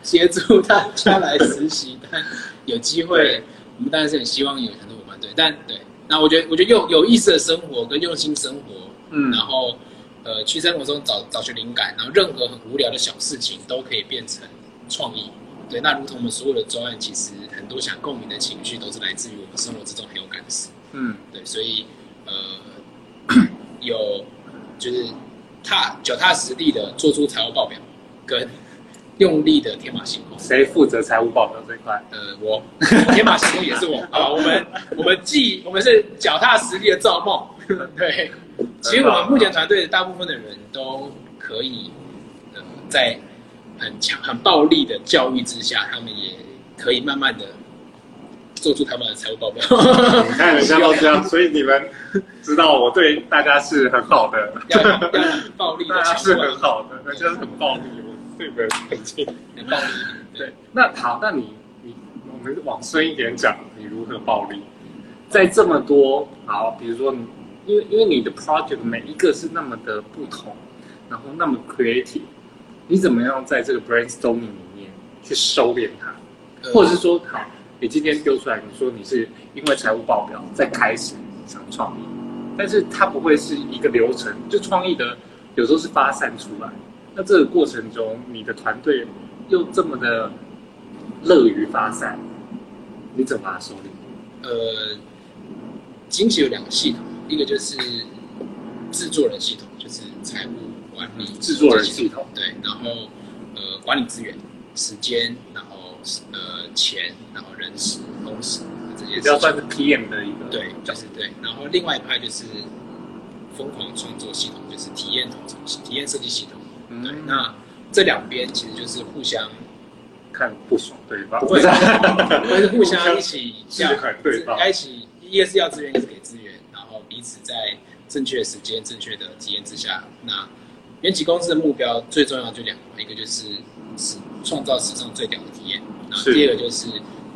[0.03, 2.23] 协助大家来实习，但
[2.65, 3.41] 有机会，
[3.77, 9.77] 我们当然是很希望有很多伙伴对，但对，那我觉得我觉得有有意思的生活跟用心生活，嗯然后
[10.23, 14.47] 呃去生活中找找寻灵感，然后任何很无聊的小事情都可以变成
[14.89, 15.29] 创意。
[15.69, 20.69] 对，那如同我们所有的专案，其实很多想共鸣的情绪都是来自于我们生活之中很有感的事。
[20.91, 21.85] 嗯对，所以
[22.25, 22.33] 呃，
[23.79, 24.25] 有
[24.77, 25.05] 就是
[25.63, 27.79] 踏脚踏实地的做出财务报表，
[28.25, 28.45] 跟
[29.17, 30.37] 用力的天马行空。
[30.37, 32.03] 谁负责财务报表这一块？
[32.11, 32.61] 呃，我
[33.13, 34.29] 天马行空也是我啊。
[34.29, 38.29] 我们我们既我们是脚踏实地的造梦，对。
[38.81, 41.91] 其实我们目前团队的大部分的人都可以
[42.89, 43.17] 在
[43.79, 46.35] 很强、很暴力的教育之下，他们也
[46.77, 47.45] 可以慢慢的
[48.55, 49.63] 做出他们的财务报表。
[49.69, 51.89] 你看人家都这样， 所以你们
[52.43, 54.99] 知道我对大家是很好的， 要要
[55.57, 59.25] 暴力的大家是很好的，那就是很暴力，我对你们很亲。
[59.55, 59.83] 很暴力。
[60.37, 61.95] 对，那好，那你你
[62.31, 64.61] 我们往深一点讲，你如何暴力？
[65.29, 67.25] 在这么多好，比如说你，
[67.65, 70.55] 因为因为你的 project 每一个是那么的不同，
[71.09, 72.21] 然后那么 creative，
[72.87, 74.91] 你怎么样在这个 brainstorming 里面
[75.23, 76.07] 去收敛它？
[76.63, 77.39] 呃或者是说，好，
[77.79, 81.15] 你今天丢出来，你说你是因为财务报表在开始
[81.47, 82.03] 想创意，
[82.55, 85.17] 但是它不会是一个流程，就创意的
[85.55, 86.69] 有时候是发散出来。
[87.15, 89.07] 那这个过程中，你的团队
[89.49, 90.31] 又这么的
[91.23, 92.19] 乐于发散，
[93.15, 94.47] 你怎么把它收敛？
[94.47, 94.97] 呃，
[96.09, 96.99] 惊喜有两个系统，
[97.31, 97.77] 一个就是
[98.91, 100.51] 制作人系统，就是财务
[100.93, 103.09] 管理制作人系统，对，然后
[103.55, 104.35] 呃管理资源、
[104.75, 105.97] 时间，然后
[106.33, 108.63] 呃钱，然后人事、公司
[108.97, 111.31] 这些比较算是 PM 的一个对，就是对。
[111.41, 112.43] 然后另外一派就是
[113.57, 116.59] 疯狂创作系统，就是体验统筹、体验设计系统。
[116.89, 117.01] 嗯。
[117.01, 117.55] 对，那
[117.93, 119.49] 这两边其实就是互相
[120.33, 124.57] 看不爽对方，不会， 是会是互相一起制衡对方。
[124.67, 126.50] 一起，一个是要资源，一个是给资源，
[127.11, 130.47] 彼此在正确的时间、正确的体验之下，那
[131.01, 133.49] 原起公司的目标最重要就两个，一个就是
[133.97, 136.87] 史创造史上最屌的体验，那是第二个就是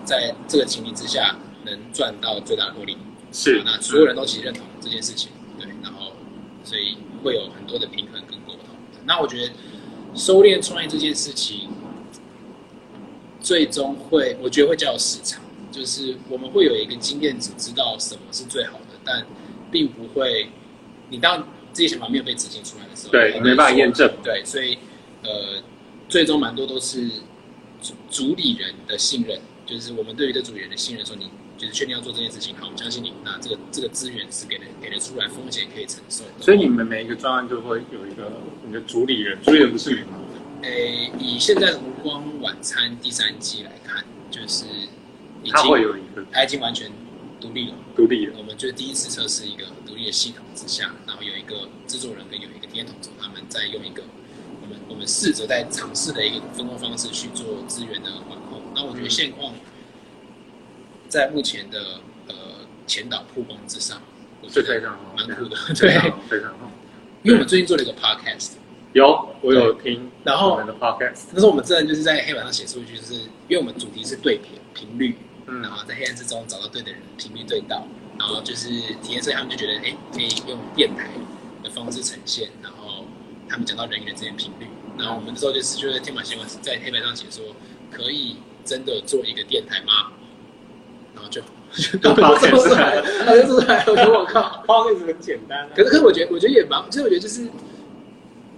[0.05, 1.35] 在这个情境之下
[1.65, 2.97] 能赚到最大的获利。
[3.33, 6.13] 是那所有人都其实认同这件事情，对，然后
[6.63, 8.69] 所以会有很多的平衡跟沟通。
[9.03, 9.51] 那我觉得
[10.15, 11.67] 收敛创业这件事情，
[13.41, 19.25] 最终会，我觉得会叫市场，就是我们会有一个经验值，知道什么是最好的，但
[19.75, 20.47] 并不会，
[21.09, 24.77] 你当这些想法没有被执行出来的时候，对你没办法验证对，所以
[25.21, 25.61] 呃，
[26.07, 27.09] 最终蛮多都是
[27.81, 36.23] 主主理人的信任，就是我们对于这主理人的信任，说你就是确定要做这件事情，好，我们相信你，那这个这个资源是给的给的出来，风险可以承受。
[36.39, 38.31] 所以你们每一个专案都会有一个
[38.65, 40.21] 你的主理人，主理人不是你吗？
[40.61, 44.63] 诶，以现在的无光晚餐第三季来看，就是
[45.43, 46.89] 已他会经有一个它已经完全
[47.45, 47.75] 独立了。
[47.95, 54.03] 独立了，我们就第一次测试一个独立的系统之下，然后有一个制作人跟有一个体验统筹，他们在用一个
[54.61, 58.61] 我们我们试着在尝试的一个分工方式去做资源的管控。
[58.73, 59.53] 那我觉得现况
[61.07, 62.35] 在目前的呃
[62.87, 64.01] 前导曝光之上，
[64.41, 65.55] 我觉得是非常好，蛮酷的。
[65.55, 66.71] 非对，非常好。
[67.23, 68.53] 因为我们最近做了一个 podcast，
[68.93, 75.61] 有，我有听，然后我们的 podcast，那时候我们真的就是在黑板上写数据，就是因为我们主题是对频频率，嗯。
[75.61, 77.85] 然后在黑暗之中找到对的人，频率对到，
[78.17, 78.69] 然后就是
[79.01, 81.09] 体验社他们就觉得，哎，可以用电台
[81.63, 83.05] 的方式呈现，然后
[83.49, 87.43] 他们讲到人与人之间频率，然后我们那时候就是就在天马行空在黑板上写说，
[87.91, 90.11] 可以真的做一个电台吗？
[91.13, 91.41] 然后就
[91.99, 97.43] 就好做出来了，然后就做出来了，我说我靠， podcast 很简单啊，可是，可是我觉得，我觉得也蛮，其实我觉得就是，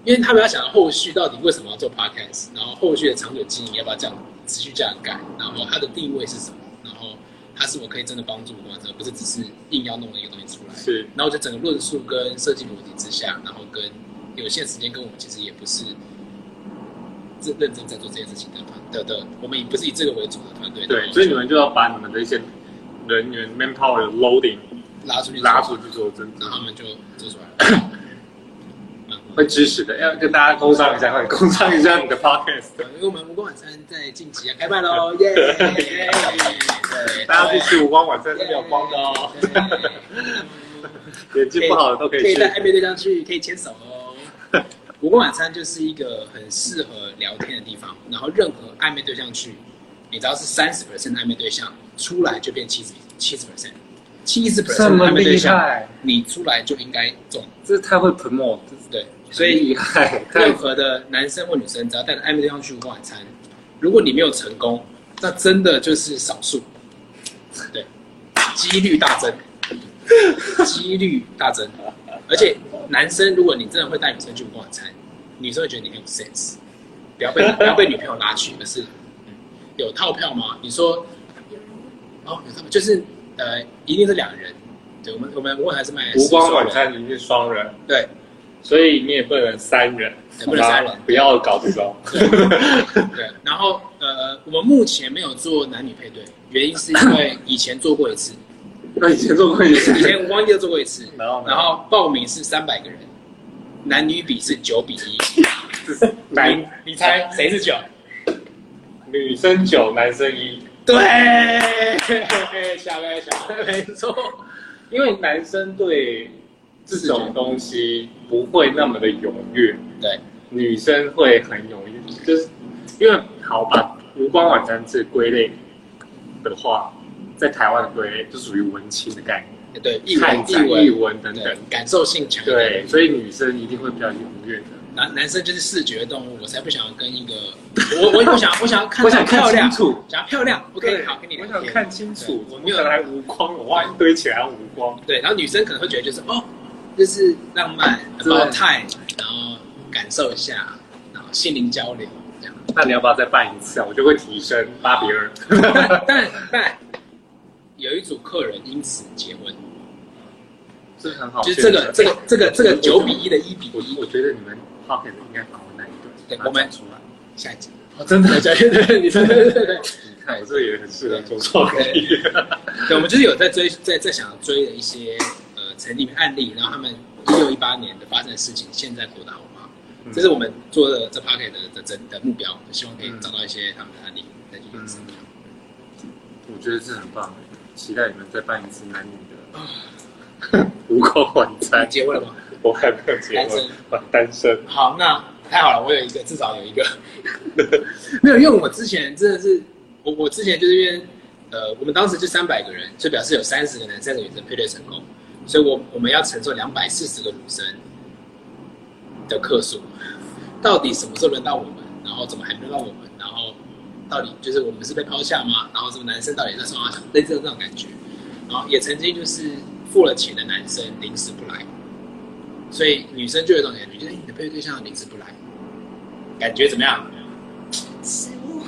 [0.03, 7.17] 因为他们要想后续到底为什么要做 podcast，然后后续的长久经营要不要这样持续这样改，然后它的定位是什么，然后
[7.55, 10.73] 它是我可以真的帮助观众，不是只是硬要弄一个东西出来。
[10.73, 13.83] 是然后在整个论述跟设计逻辑之下，然后跟
[14.35, 15.85] 有限时间跟我们其实也不是
[17.43, 20.87] 认认真在做这件事情的团的的，我们也不是以这个为主的团队。
[20.87, 22.41] 对，所以你们就要把你们的一些
[23.07, 24.57] 人员 manpower 的 loading
[25.05, 26.83] 拉出去拉出去做真然后他们就
[27.17, 27.91] 做出来了。
[29.37, 35.35] 会支持的，要跟大家工商一下，快点工商一下你的 podcast，对，因为我们无光晚餐在近期啊开办喽， 耶！
[35.35, 39.31] 对，大家去吃无光晚餐是没有光的哦，
[41.35, 42.25] 眼睛不好的都可以去。
[42.25, 42.49] 可以带。
[42.55, 44.15] 暧昧对象去，可以牵手哦。
[45.01, 49.53] 无光晚餐就是一个很适合聊天的地方，然后任何暧昧对象去，
[50.09, 53.73] 你只要是三十 percent 暧昧对象出来就变七十七十 percent，
[54.23, 58.57] 七十 percent 这么厉暧昧对象，你出来就应该中，这太会 promote，
[58.89, 59.77] 对，所所以
[60.33, 63.19] 任何的男生或女生，只要带着暧昧对象去晚餐，
[63.79, 64.83] 如果你没有成功，
[65.21, 66.61] 那真的就是少数，
[67.71, 67.85] 对，
[68.55, 69.33] 几率大增，
[70.65, 71.69] 几率大增。
[72.29, 72.57] 而且
[72.89, 74.87] 男生，如果你真的会带女生去晚餐，
[75.39, 76.55] 女生会觉得你很有 sense，
[77.17, 79.33] 不要被 不要被女朋友拉去，而是、嗯、
[79.75, 80.57] 有套票吗？
[80.61, 81.05] 你说
[82.25, 83.03] 哦，有套票，就是
[83.37, 84.53] 呃，一定是两人。
[85.03, 88.07] 对我们我们无光还是卖无光晚餐一定是双人，对。
[88.61, 90.93] 所以你也不能三人，对不能三人。
[91.05, 91.95] 不要搞这种。
[92.11, 98.33] 对，然后呃，我们目前没有做男女配对，原因是因为以前做过一次，
[98.95, 102.99] 那 以前做过一次，以前无光就做过一次，然后然后报名是三百个人，
[103.85, 105.17] 男女比是九比一，
[106.29, 107.73] 男你你猜谁是九？
[109.11, 110.61] 女生九，男生一。
[110.85, 110.95] 对，
[112.77, 114.15] 小白小白没错。
[114.89, 116.31] 因为男生对
[116.87, 120.19] 这种东西不会那么的踊跃，对，
[120.49, 122.47] 女生会很踊跃，就是
[122.97, 125.51] 因为好把无光晚餐这归类
[126.43, 126.93] 的话，
[127.35, 132.45] 在台湾的归类就属于文青的概念，对，译看文展、译译文对文等等，，感受性强。
[132.45, 134.63] 对，所以女生一定会比较踊跃的。
[134.95, 137.33] 男男生就是视觉动物，我才不想要跟一个
[138.01, 140.59] 我我我想我想要看 我想看清楚想要漂亮。
[140.73, 144.99] OK，对好，跟你聊我想看清楚，我没有我没有来无光，我画一堆起来无光。
[145.05, 146.43] 对，然后女生可能会觉得就是哦，
[146.97, 149.57] 就是浪漫、对 about time，然后
[149.91, 150.75] 感受一下，
[151.13, 152.07] 然后心灵交流
[152.41, 152.55] 这样。
[152.75, 153.85] 那你要不要再办一次啊？
[153.87, 155.31] 我就会提升八比二。
[155.49, 156.77] 但但但
[157.77, 159.53] 有一组客人因此结婚，
[160.97, 164.57] 这很好，就是这个这个这个这个九比一的一比一我我，觉得你们
[164.89, 166.97] 应该把握那一段，对我们出来。
[167.35, 167.69] 下一集。
[167.99, 169.75] 哦，真的，对对对，你说对对对对。
[169.75, 172.07] 你看我这个也很适合做创意。
[172.87, 175.25] 对，我们就是有在追，在在想追的一些呃
[175.77, 179.69] 成立案例，然后他们一六一八年的发生的事情，现在过得好吗？
[180.05, 184.99] 嗯这是我们做的这 p a r k e t 的的真的目标，希望可以找到一些他们的案例再去延伸。
[186.47, 187.35] 我觉得这很棒，
[187.75, 191.91] 期待你们再办一次男女的 无口晚餐你。
[191.91, 192.33] 结婚了吗？
[192.61, 194.59] 我还没有结婚单身，我单身。
[194.65, 196.85] 好，那太好了，我有一个，至少有一个。
[198.23, 199.61] 没有，因为我之前真的是，
[200.03, 201.01] 我我之前就是因为，
[201.51, 205.03] 呃，我们当时就三百个人，就表示有三十个男，三个女生配对成功，
[205.47, 207.65] 所以我我们要承受两百四十个女生
[209.27, 209.81] 的客数，
[210.61, 211.73] 到底什么时候轮到我们？
[212.03, 213.09] 然后怎么还没轮到我们？
[213.17, 213.55] 然后
[214.09, 215.69] 到底就是我们是被抛下吗？
[215.73, 217.01] 然后这个男生到底在说啥？
[217.13, 217.87] 类似这种感觉。
[218.49, 219.51] 然后也曾经就是
[219.91, 221.65] 付了钱的男生临时不来，
[222.69, 225.25] 所以女生就有一种感觉，就是、你的配对对象临时不来，
[226.39, 227.05] 感觉怎么样？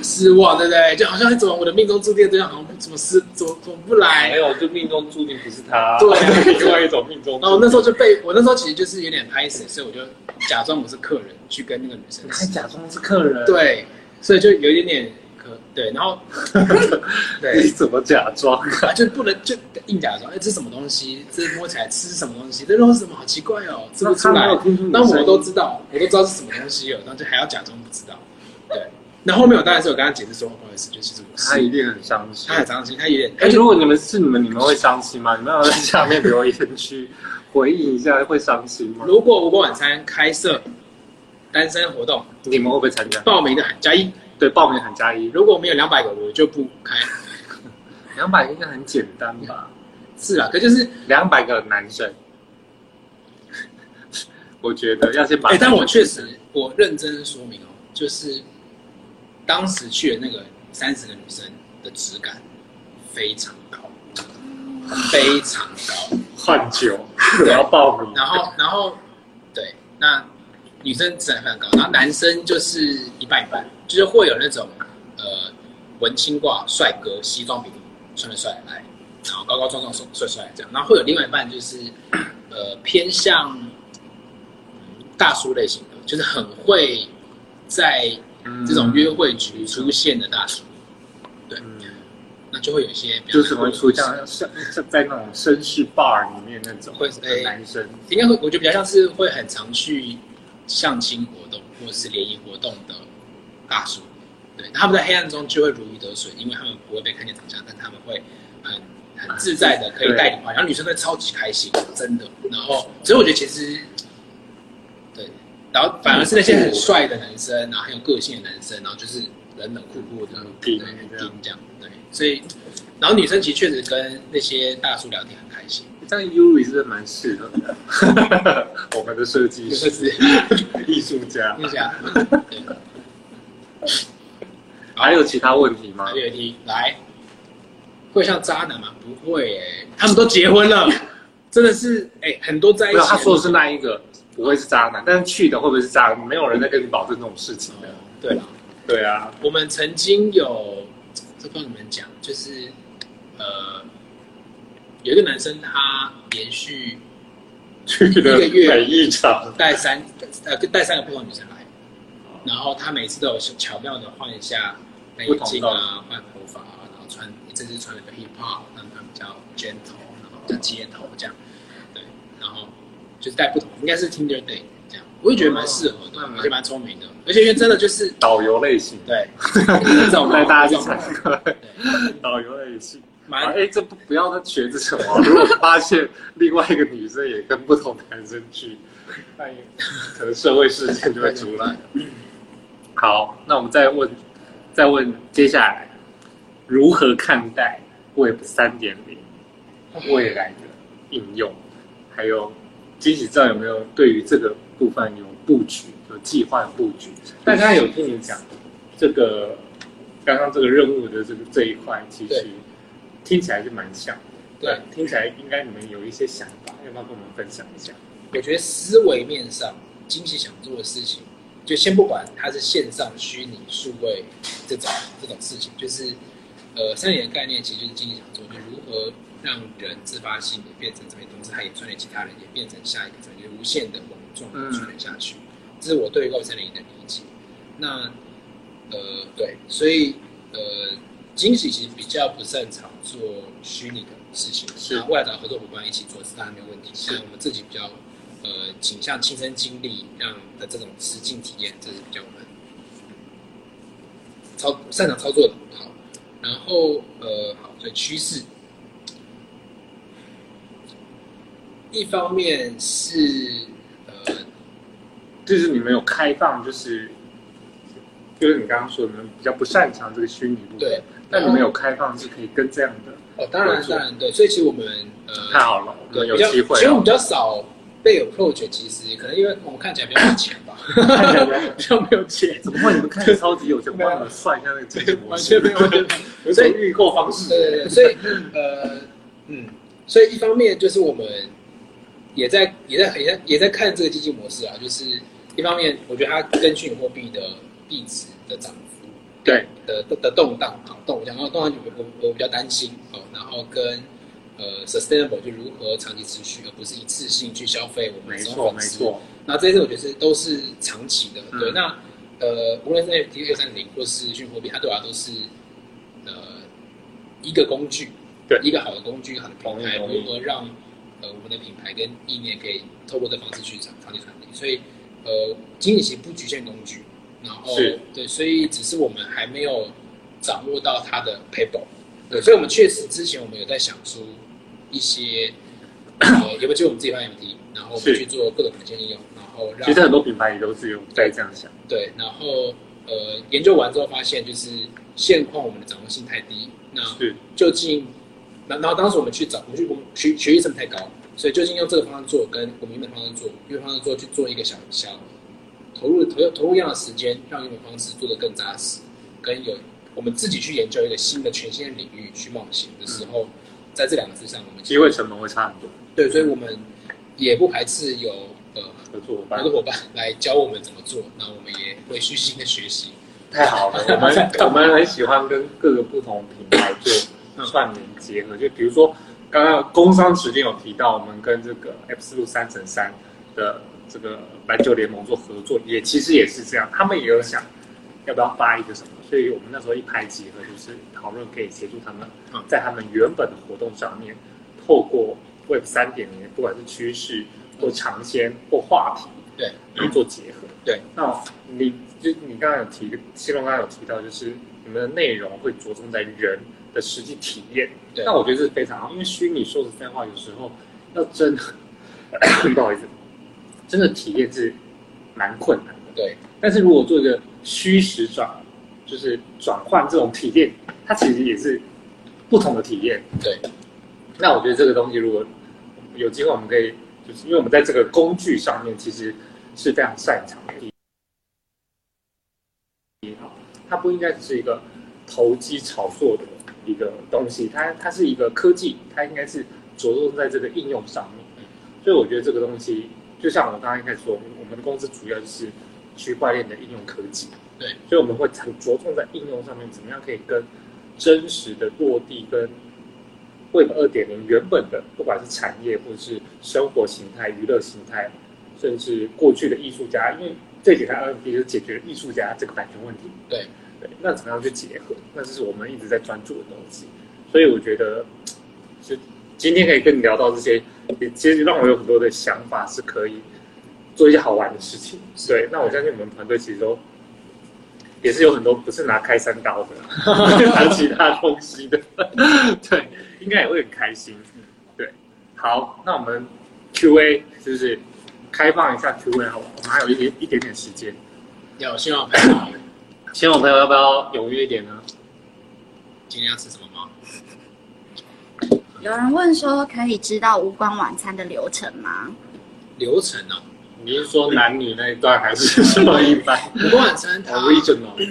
[0.02, 0.96] 失望，对不对？
[0.96, 4.38] 就好像怎么我的命中注定的对象好像怎么失怎么怎么不来没？
[4.38, 5.98] 有，就命中注定不是他。
[5.98, 7.40] 对啊另外一种命中注定。
[7.40, 10.00] 然后我那时候就被我那时候其实就是有点拍死，所以我就
[10.48, 13.86] 假装我是客人去跟那个女生你还假装是客人？，对，
[14.20, 16.18] 所以就有一点点可对，然后
[16.54, 18.60] 你对怎么假装？
[18.82, 19.54] 啊，就不能就
[19.86, 21.24] 硬假装，哎，这什么东西？
[21.32, 22.64] 这摸起来吃什么东西？
[22.66, 23.14] 这东西什么？
[23.16, 24.46] 好奇怪哦，吃不出来
[24.90, 28.14] 那我都知道，我都知道是什么东西了，然后就还要假装不知道。
[28.68, 28.82] 对，
[29.22, 32.54] 那后面我当然是有跟他解释说，不好意思，就是，他一定很伤心他。
[32.56, 35.36] 很伤心，他有点，他哎，就如果你们是你们，你们会伤心吗？
[35.36, 37.08] 你们要在下面留言区
[37.52, 39.04] 回应一下，会伤心吗？
[39.06, 40.62] 如果无果晚餐开设
[41.52, 43.20] 单身活动，你们会不会参加？
[43.20, 46.96] 报名的喊加一，对，报名喊加一，如果没有两百个，我就不开。
[48.16, 49.68] 两百应该很简单吧？
[50.18, 52.10] 是啊，可就是，两百个男生，
[54.60, 55.50] 我觉得要先把。
[55.50, 58.42] 哎、但我确实，我认真说明哦，就是
[59.50, 61.44] 当时去的那个三十个女生
[61.82, 62.40] 的质感
[63.12, 63.78] 非常高，
[65.10, 66.16] 非常高。
[66.38, 66.96] 换酒，
[67.44, 68.14] 我要报名。
[68.14, 68.96] 然后，然后，
[69.52, 70.24] 对，那
[70.84, 74.68] 女生质感非常高，然后男生就是一半一半，就是会有那种
[75.16, 75.24] 呃
[75.98, 77.82] 文青挂帅哥，西装笔挺，
[78.14, 78.74] 穿得帅来，
[79.24, 81.76] 然后高高壮壮、帅帅帅这样，然后会有另外一半就是
[82.50, 83.58] 呃偏向
[85.18, 87.04] 大叔类型的，就是很会
[87.66, 88.22] 在嗯
[88.66, 90.62] 这种约会局出现的大叔，
[91.48, 91.78] 对，嗯。
[92.52, 100.16] 那就会有一些比较就是会出像像像在那种绅士 bar 里面那种会是男生，应该会，我觉得比较像是会很常去
[100.66, 102.94] 相亲活动或者是联谊活动的
[103.68, 104.00] 大叔，
[104.56, 108.20] 对，他们在黑暗中就会如鱼得水，因为他们不会被看见长相，但他们会
[108.64, 108.74] 很
[109.16, 112.26] 很自在的可以带你玩，然后女生会超级开心，真的。
[112.50, 113.99] 然后，所以我觉得其实，对，
[115.72, 119.20] 然后反而是那些很帅的男生，然后很有个性的男生，然后就是
[119.56, 120.96] 冷冷酷酷的，很对，硬很
[121.42, 122.42] 这样对，所以，
[122.98, 125.86] 然后女生其实确实跟那些大叔聊天很开心。
[126.08, 128.66] 这样是不是蛮适合 的？
[128.96, 130.12] 我们的设计师、就是
[130.88, 131.94] 艺术家，一下，
[132.50, 132.58] 对。
[134.96, 136.16] 还有其他问题吗还？
[136.18, 136.96] 有一题，来，
[138.12, 138.88] 会像渣男吗？
[139.00, 140.90] 不会诶、他们都结婚了，
[141.48, 143.00] 真的是哎、很多在一起。
[143.06, 144.02] 他说的是那一个
[144.42, 146.26] 不会是渣男，但是去的会不会是渣男？
[146.26, 147.88] 没有人在跟你保证这种事情的。
[148.20, 148.36] 对。
[148.38, 148.44] 啊，
[148.86, 150.84] 对啊，我们曾经有，
[151.38, 152.72] 这帮你们讲，就是
[153.38, 153.84] 呃，
[155.04, 156.98] 有一个男生他连续
[157.86, 160.02] 去了一个月每一场，带三
[160.44, 161.64] 呃带三个不同女生来，
[162.44, 164.74] 然后他每次都有巧妙的换一下
[165.16, 169.26] 戴眼镜啊，换头发啊，然后穿这次穿了个 hip hop，让他比较
[169.56, 171.34] gentle，然后比较街头这样，
[173.20, 181.42] 就是带不同，应该是 Tinder Day 这样，我也觉得蛮适合的，嗯而且蛮聪明的，而且因为真的就是导游类型，对，这种带大家去这种参观
[182.22, 183.00] 导游类型。
[183.32, 185.04] 哎，这不不要再学这什么。
[185.22, 188.76] 如果发现另外一个女生也跟不同男生去，
[189.38, 189.54] 那也
[190.18, 191.76] 可能社会事件就会出来。
[192.96, 194.10] 好，那我们再问，
[194.72, 195.88] 再问接下来
[196.66, 197.80] 如何看待
[198.16, 199.16] Web 三点零
[200.12, 200.66] 未来的
[201.10, 201.54] 应用，
[202.16, 202.52] 还有
[203.00, 207.10] 惊喜照有没有对于这个部分有布局、有计划、有布局？
[207.44, 208.40] 但刚才有听你讲
[208.96, 209.56] 这个
[210.24, 212.46] 刚刚这个任务的这个这一块，其实
[213.24, 214.16] 听起来是蛮像。
[214.60, 217.94] 对，听起来应该你们有一些想法，要不要跟我们分享一下？
[218.32, 219.74] 我觉得思维面上，
[220.06, 221.22] 惊喜想做的事情，
[221.64, 224.24] 就先不管它是线上、虚拟、数位
[224.68, 224.90] 这种
[225.20, 226.12] 这种事情，就是
[226.76, 229.10] 呃三点的概念，其实就是惊喜想做，就如何
[229.42, 235.36] 让人自发性的变成这边，同时它也串联其他人，也变成下一个层，就是无限的网状的串联下去。
[235.80, 237.22] 这是我对 Web 三零的理解。
[237.78, 238.12] 那
[238.90, 240.16] 呃对，所以
[240.52, 240.98] 呃
[241.34, 243.20] 惊喜其实比较不擅长做
[243.62, 246.90] 虚拟的事情，是那未来找合作伙伴一起做是当然没有问题。
[246.92, 247.90] 是但我们自己比较
[248.42, 252.46] 呃倾向亲身经历让的这种实境体验，这是比较我们
[254.58, 255.54] 操擅长操作的。
[255.74, 255.90] 好，
[256.42, 258.42] 然后呃好，所以趋势。
[261.90, 263.66] 一方面是
[264.06, 264.32] 呃
[265.44, 267.10] 就是你们有开放，就是
[268.38, 273.12] 就是你刚刚说你们比较不擅长这个虚拟部分，对，那你们有开放是可以跟这样的，
[273.42, 274.86] 哦，当然当然对，所以其实我们
[275.26, 277.10] 呃太好了，对，有机会哦其实我们比。
[277.10, 277.64] 较少
[278.02, 282.94] 被 approach，其实可能因为我们看起来比较有钱吧， 看起来比较没有钱，怎么会？
[282.94, 286.08] 你们看起来超级有钱，我帮你们算一下那个经济模完式全，没有完全没
[286.48, 286.52] 有。
[286.54, 288.16] 所以预购方式，对对对，所以
[288.54, 288.90] 呃
[289.48, 289.66] 嗯，
[290.06, 291.26] 所以一方面就是我们
[292.34, 295.20] 也在也在也在也在看这个经济模式啊，就是
[295.56, 297.40] 一方面我觉得它跟虚拟货币的
[297.88, 299.08] 币值的涨幅
[299.44, 304.02] 对，的的的动荡，好动向，然后动荡我我我比较担心哦，然后跟
[304.58, 308.72] 呃 sustainable 就如何长期持续，而不是一次性去消费我们没错。
[308.72, 311.70] 没错，那这些我觉得是都是长期的，对。
[311.70, 311.98] 嗯那
[312.42, 315.30] 呃，无论是 NFT 二三零或是虚拟货币，它对我来都是
[316.24, 316.32] 呃
[317.42, 318.12] 一个工具，
[318.48, 320.66] 对一个好的工具，好的平台，如何让
[321.22, 324.46] 呃我们的品牌跟意念可以透过这方式去长长期传递。
[324.52, 324.80] 所以
[325.24, 327.02] 呃，经济其实不局限工具，
[327.42, 327.76] 然后
[328.12, 329.88] 对，所以只是我们还没有
[330.40, 331.82] 掌握到它的 paper，
[332.28, 334.20] 对，所以我们确实之前我们有在想出
[334.90, 335.52] 一些。
[336.22, 342.74] 呃，有没有就我们自己发 MT，然后我们去做各种软件应用，然后让其实很多品牌也都是有在这样想，对，然后
[343.06, 344.68] 呃研究完之后发现，就是
[345.16, 347.70] 现况我们的掌握性太低，那是究
[348.70, 355.08] 竟，然然后当时我们去找，我们去我们学学习成本太高，所以究竟用这个方向做，跟我们原本方向做，原本方向做去做一个小小
[355.98, 359.00] 投入投入投入一样的时间，让原本方式做得更扎实，
[359.42, 359.74] 跟有
[360.14, 363.48] 我们自己去研究一个新的全新的领域去冒险的时候，
[363.92, 365.88] 在这两个之上，我们机会成本会差很多。
[366.14, 366.78] 对，所以我们
[367.36, 368.32] 也不排斥有
[368.74, 373.10] 呃合作伙伴合作伙伴来教我们怎么做，那我们也会虚心的学习。
[373.50, 377.12] 太好了，我们 我们很喜欢跟各个不同品牌做
[377.66, 379.14] 串联结合，就比如说
[379.50, 383.12] 刚刚工商时间有提到，我们跟这个 F 四路三乘三
[383.54, 387.62] 的这个白酒联盟做合作，也其实也是这样，他们也有想
[388.26, 392.62] 要不要发一个什么，所以我们那时候一拍即合，就是讨论可以协助他们嗯。
[392.68, 394.36] 在他们原本的活动上面，
[394.86, 395.36] 透过
[395.68, 397.44] Web 三点零，不管是趋势
[397.80, 400.68] 或尝鲜或话题，对，来做结合。
[400.84, 401.32] 对，那
[401.68, 401.90] 你
[402.20, 404.52] 就你刚刚有提，新龙刚刚有提到，就是
[404.84, 406.58] 你们的内容会着重在人
[406.92, 407.90] 的实际体验。
[408.14, 410.70] 对那我觉得这是非常好，因为虚拟说实在话，有时候
[411.14, 411.62] 要真的，
[412.74, 413.02] 不好意思，
[413.86, 414.74] 真的体验是
[415.34, 416.12] 蛮困难的。
[416.14, 418.50] 对，但是如果做一个虚实转，
[419.06, 420.72] 就是转换这种体验，
[421.06, 421.80] 它其实也是
[422.48, 423.22] 不同的体验。
[423.40, 423.58] 对，
[424.38, 425.44] 那我觉得这个东西，如果
[426.16, 426.94] 有机会，我们可以
[427.26, 429.34] 就是因为我们在这个工具上面其实
[429.76, 430.74] 是非常擅长的。
[433.40, 433.56] 好，
[433.88, 434.82] 它不应该只是一个
[435.26, 436.44] 投机炒作的
[436.84, 439.64] 一个东西，它它是一个科技，它应该是
[439.96, 441.44] 着重在这个应用上面。
[442.02, 445.68] 所以我觉得这个东西，就像我刚刚一开始说，我们的公司主要就是
[446.16, 447.48] 区块链的应用科技。
[447.78, 450.62] 对，所以我们会很着重在应用上面，怎么样可以跟
[451.16, 452.68] 真实的落地跟
[453.72, 458.30] Web 二点零原本的，不管是产业或者是生活形态、娱乐形态，
[458.78, 463.24] 甚至过去的艺术家，因为最简单 NFT 就是解决了艺术家这个版权问题。
[463.48, 463.66] 对，
[464.00, 465.14] 对，那怎么样去结合？
[465.34, 467.06] 那这是我们一直在专注的东西。
[467.52, 468.24] 所以我觉得，
[469.02, 469.16] 就
[469.58, 470.82] 今天可以跟你聊到这些，
[471.20, 473.40] 也其实让我有很多的想法是可以
[474.14, 475.20] 做一些好玩的事情。
[475.48, 476.98] 对，那我相信我们团队其实都
[478.22, 479.90] 也是有很多不是拿开山刀的，
[480.74, 482.00] 拿其他东西的，
[482.88, 483.08] 对，
[483.40, 484.36] 应该也会很开心。
[484.96, 485.10] 对，
[485.56, 486.46] 好，那我们
[486.92, 487.98] Q&A 就是
[488.52, 489.72] 开放一下 Q&A 好不好？
[489.78, 491.14] 我们还有一点一点点时间，
[491.78, 492.28] 有希望
[493.30, 495.00] 朋友希望朋友要不要踊跃一点呢？
[496.28, 497.08] 今天要吃什么吗？
[499.00, 502.28] 有人问说，可以知道无光晚餐的流程吗？
[502.98, 503.62] 流程啊，
[504.04, 508.26] 你是说男女那一段还是什么一般 无光晚餐它？Original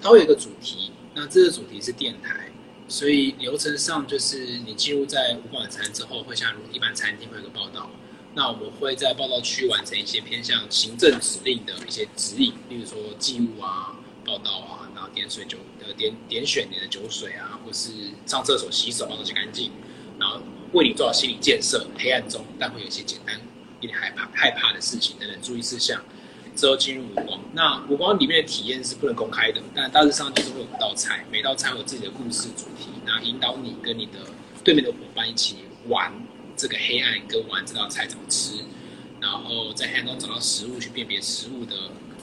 [0.00, 2.50] 它会有一个主题，那这个主题是电台，
[2.88, 7.90] 所以流程上就是你进入在无光晚餐之后，会像如一般餐厅会有个报道，
[8.34, 13.94] 那我们会在报道区完成一些偏向行政指令的一些指引，例如说记录啊、
[14.30, 17.90] 报道啊，然后点水酒呃点点选你的酒水啊，或是
[18.26, 19.72] 上厕所洗手把东西干净，
[20.20, 20.40] 然后
[20.72, 23.34] 为你做好心理建设，黑暗中但会有一些简单
[23.80, 26.00] 有点害怕害怕的事情等等注意事项。
[26.54, 34.18] 之后进入五光，那五光里面的体验是不能公开的，但大致上就是会有五道菜，每道菜有自己的故事主题，那引导你跟你的
[34.62, 35.56] 对面的伙伴一起
[35.88, 36.12] 玩
[36.56, 38.64] 这个黑暗，跟玩这道菜怎么吃，
[39.20, 41.74] 然后在黑暗中找到食物，去辨别食物的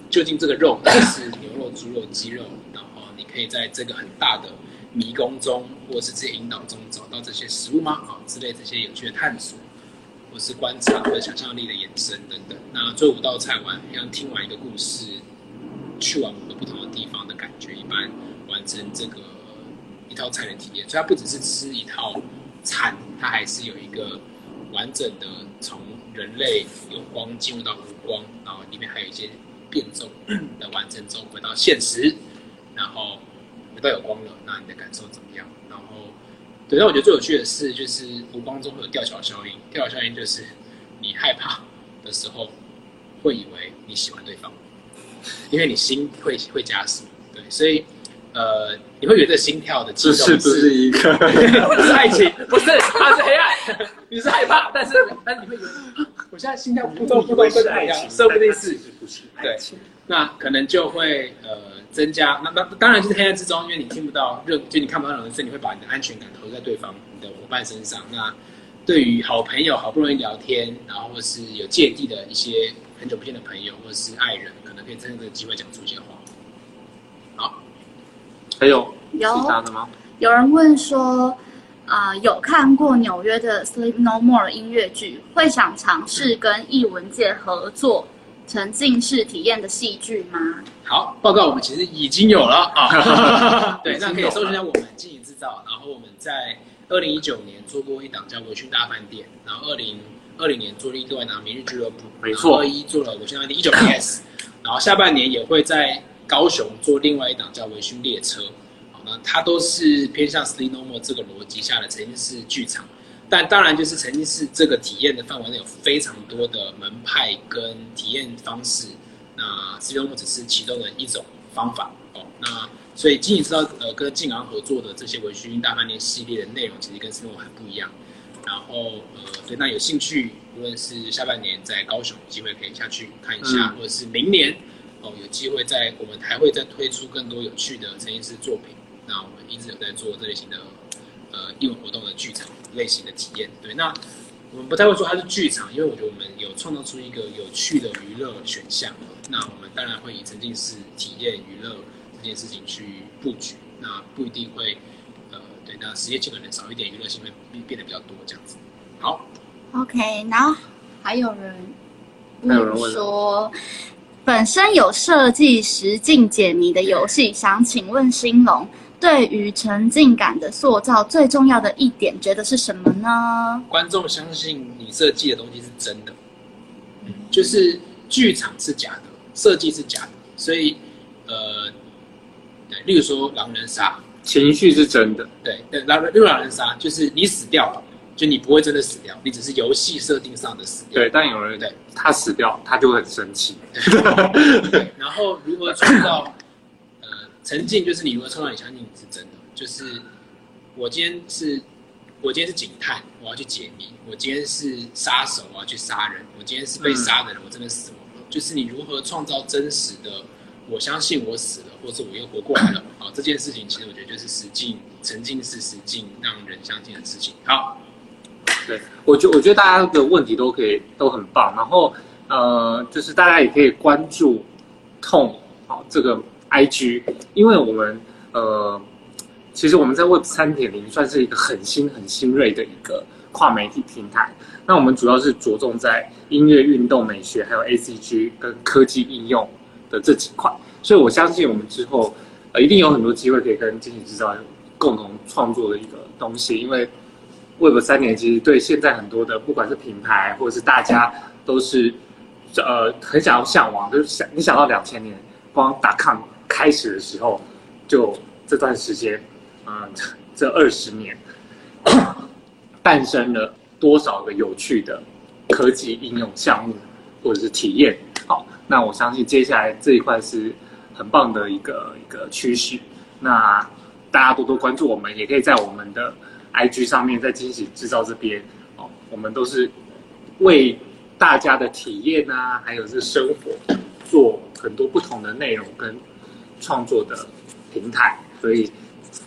[0.09, 2.43] 究竟这个肉 是牛肉、猪肉、鸡肉，
[2.73, 4.49] 然后你可以在这个很大的
[4.93, 8.01] 迷宫中，或者是这些引导中找到这些食物吗？
[8.07, 9.57] 啊之类这些有趣的探索。
[10.29, 12.57] 或是观察或者想象力的延伸等等。
[12.73, 15.05] 那做五道菜完，像听完一个故事，
[16.01, 18.11] 去完五个不同的地方的感觉一般，
[18.49, 19.21] 完成这个
[20.09, 20.87] 一套菜的体验。
[20.87, 22.13] 所以它不只是吃一套
[22.61, 24.19] 餐，它还是有一个
[24.73, 25.25] 完整的
[25.61, 25.79] 从
[26.13, 29.29] 人类有光进入到无光，然后里面还有一些
[29.69, 30.09] 变奏
[30.59, 32.15] 的完成中回到现实，
[32.75, 33.19] 然后
[33.73, 35.47] 回到有光了，那你的感受怎么样？
[35.69, 35.85] 然后。
[36.69, 39.53] 对，但我觉得最有趣的是，就是无光中会有吊桥效应。
[39.71, 40.43] 吊桥效应就是
[40.99, 41.63] 你害怕
[42.03, 42.51] 的时候，
[43.23, 44.51] 会以为你喜欢对方，
[45.49, 47.05] 因为你心会会加速。
[47.33, 47.85] 对，所以
[48.37, 51.11] 呃，你会觉得这心跳的激动这是不是一个？
[51.17, 53.89] 不是爱情， 不是，它是黑暗。
[54.09, 54.93] 你是害怕，但是
[55.25, 55.69] 但是你会觉得，
[56.29, 57.97] 我现在心跳扑通扑通是怎么样？
[58.09, 58.77] 说不定是
[59.41, 59.57] 对，
[60.05, 62.39] 那可能就会呃增加。
[62.43, 68.01] 那那当然就是黑暗之中，因为你听不到任，就你看不到任何人声，你会把你的安全感投在对方、你的伙伴身上。
[68.11, 68.31] 那
[68.85, 76.16] 对于好朋友好不容易聊天，然后或是有芥蒂的一些很久不见的朋友或者是爱人，可能可以趁这个机会讲出一些话。
[78.57, 79.87] 好，还有有其他的吗？
[80.19, 81.37] 有人问说，
[81.85, 88.07] 啊、有看过纽约的《Sleep No More》音乐剧，会想尝试跟艺文界合作
[88.47, 90.39] 沉浸式体验的戏剧吗？
[90.83, 93.79] 好，报告我们其实已经有了 啊。
[93.83, 96.57] 对，那可以搜寻一下我们经营制造，然后我们在
[96.89, 99.99] 二零一九年做过一档叫《微醺大饭店》，然后二零
[100.37, 104.23] 二零年做了一档《明日俱乐部》，没错二一做了《微醺大饭店》一九 PS，
[104.63, 108.41] 然后下半年也会在高雄做另外一档叫《维修列车》。
[108.91, 112.85] 好，那它都是偏向 Sleep No More 这个逻辑下的沉浸式剧场。
[113.29, 118.87] 但当然，就是沉浸式这个体验的范围内有非常多的门派跟体验方式。
[119.35, 121.23] 那 C 用只是其中的一种
[121.53, 122.25] 方法哦。
[122.39, 127.91] 那所以，经营知道呃跟晋昂合作的这些微醺大饭店系列的内容，其实跟 C 用很不一样。
[128.45, 134.57] 然后呃，对，那有兴趣，无论是下半年在高雄有机会可以下去看一下，嗯或者是明年
[135.07, 138.75] 哦有机会在我们还会再推出更多有趣的沉浸式作品。
[139.05, 140.57] 那我们一直有在做这类型的
[141.31, 143.49] 呃艺文活动的剧场类型的体验。
[143.61, 143.93] 对，那
[144.51, 148.93] 我们不太会说它是剧场，因为我觉得我们有创造出一个有趣的娱乐选项。
[149.29, 151.77] 那我们当然会以沉浸式体验娱乐
[152.17, 154.77] 这件事情去布局，那不一定会
[155.31, 158.57] 呃对，那实验性可能少一点，娱乐性会变变得比较多这样子。
[158.99, 159.25] 好
[159.73, 160.55] ，OK，然后
[161.03, 161.73] 还有人
[162.47, 163.51] 还有人问说，
[164.27, 168.67] 本身有设计实境解谜的游戏，想请问兴隆，
[168.99, 173.63] 对于沉浸感的塑造最重要的一点，觉得是什么呢？
[173.69, 176.11] 观众相信你设计的东西是真的，
[177.31, 179.03] 就是剧场是假的，
[179.33, 180.75] 设计是假的，所以
[181.25, 181.71] 呃，
[182.69, 187.81] 对，例如说狼人杀，情绪是真的，对，对，狼人，例如狼人杀，就是你死掉了，
[188.17, 190.95] 就你不会真的死掉，你只是游戏设定上的死掉。
[190.95, 191.09] 对。
[191.09, 193.55] 但有人对他死掉，他就会很生气。
[194.71, 196.35] 对， 然后如何创造
[197.01, 197.07] 呃
[197.43, 200.01] 沉浸，就是你如何创造你相信你是真的，就是
[200.75, 201.61] 我今天是，
[202.21, 208.25] 我今天是警探，我要去解谜；我今天是杀手，我要去杀人；我今天是被杀的人，我真的死亡了。
[208.29, 210.23] 就是你如何创造真实的，
[210.67, 212.83] 我相信我死了，或者我又活过来了。
[212.99, 217.35] 好，这件事情其实我觉得就是实境沉浸式实境让人相信的事情。
[217.45, 217.79] 好，
[218.67, 221.93] 对，我觉我觉得大家的问题都可以都很棒，然后
[222.27, 224.43] 呃，就是大家也可以关注
[225.01, 227.01] 痛好这个 IG，
[227.33, 227.99] 因为我们
[228.33, 228.79] 呃，
[229.53, 234.29] 其实我们在 Web 三点零算是一个很新很新锐的一个跨媒体平台。
[234.65, 239.49] 那我们主要是着重在音乐、运动、美学，还有 ACG 跟科技应用
[239.89, 240.51] 的这几块。
[240.83, 242.13] 所以我相信我们之后
[242.51, 244.35] 呃一定有很多机会可以跟惊喜制造
[244.77, 246.89] 共同创作的一个东西，因为
[247.59, 251.13] Web 三点其实对现在很多的不管是品牌或者是大家
[251.45, 251.93] 都是
[252.55, 255.17] 呃很想要向往，就是想你想到两千年
[255.53, 257.41] 光打抗开始的时候，
[257.87, 259.21] 就这段时间，
[259.65, 259.73] 嗯、
[260.35, 261.17] 这二十年
[262.83, 265.01] 诞生了多少个有趣的
[265.49, 266.75] 科技应用项目
[267.23, 267.97] 或者是体验。
[268.27, 270.53] 好，那我相信接下来这一块是
[270.93, 272.79] 很棒的一个一个趋势。
[273.19, 273.59] 那
[274.11, 276.13] 大家多多关注我们，也可以在我们的
[276.57, 278.43] IG 上面，在惊喜制造这边
[278.77, 279.69] 哦，我们都是
[280.39, 280.77] 为
[281.17, 283.75] 大家的体验啊，还有是生活
[284.09, 285.95] 做很多不同的内容跟
[286.59, 287.27] 创作的
[287.71, 288.71] 平台，所以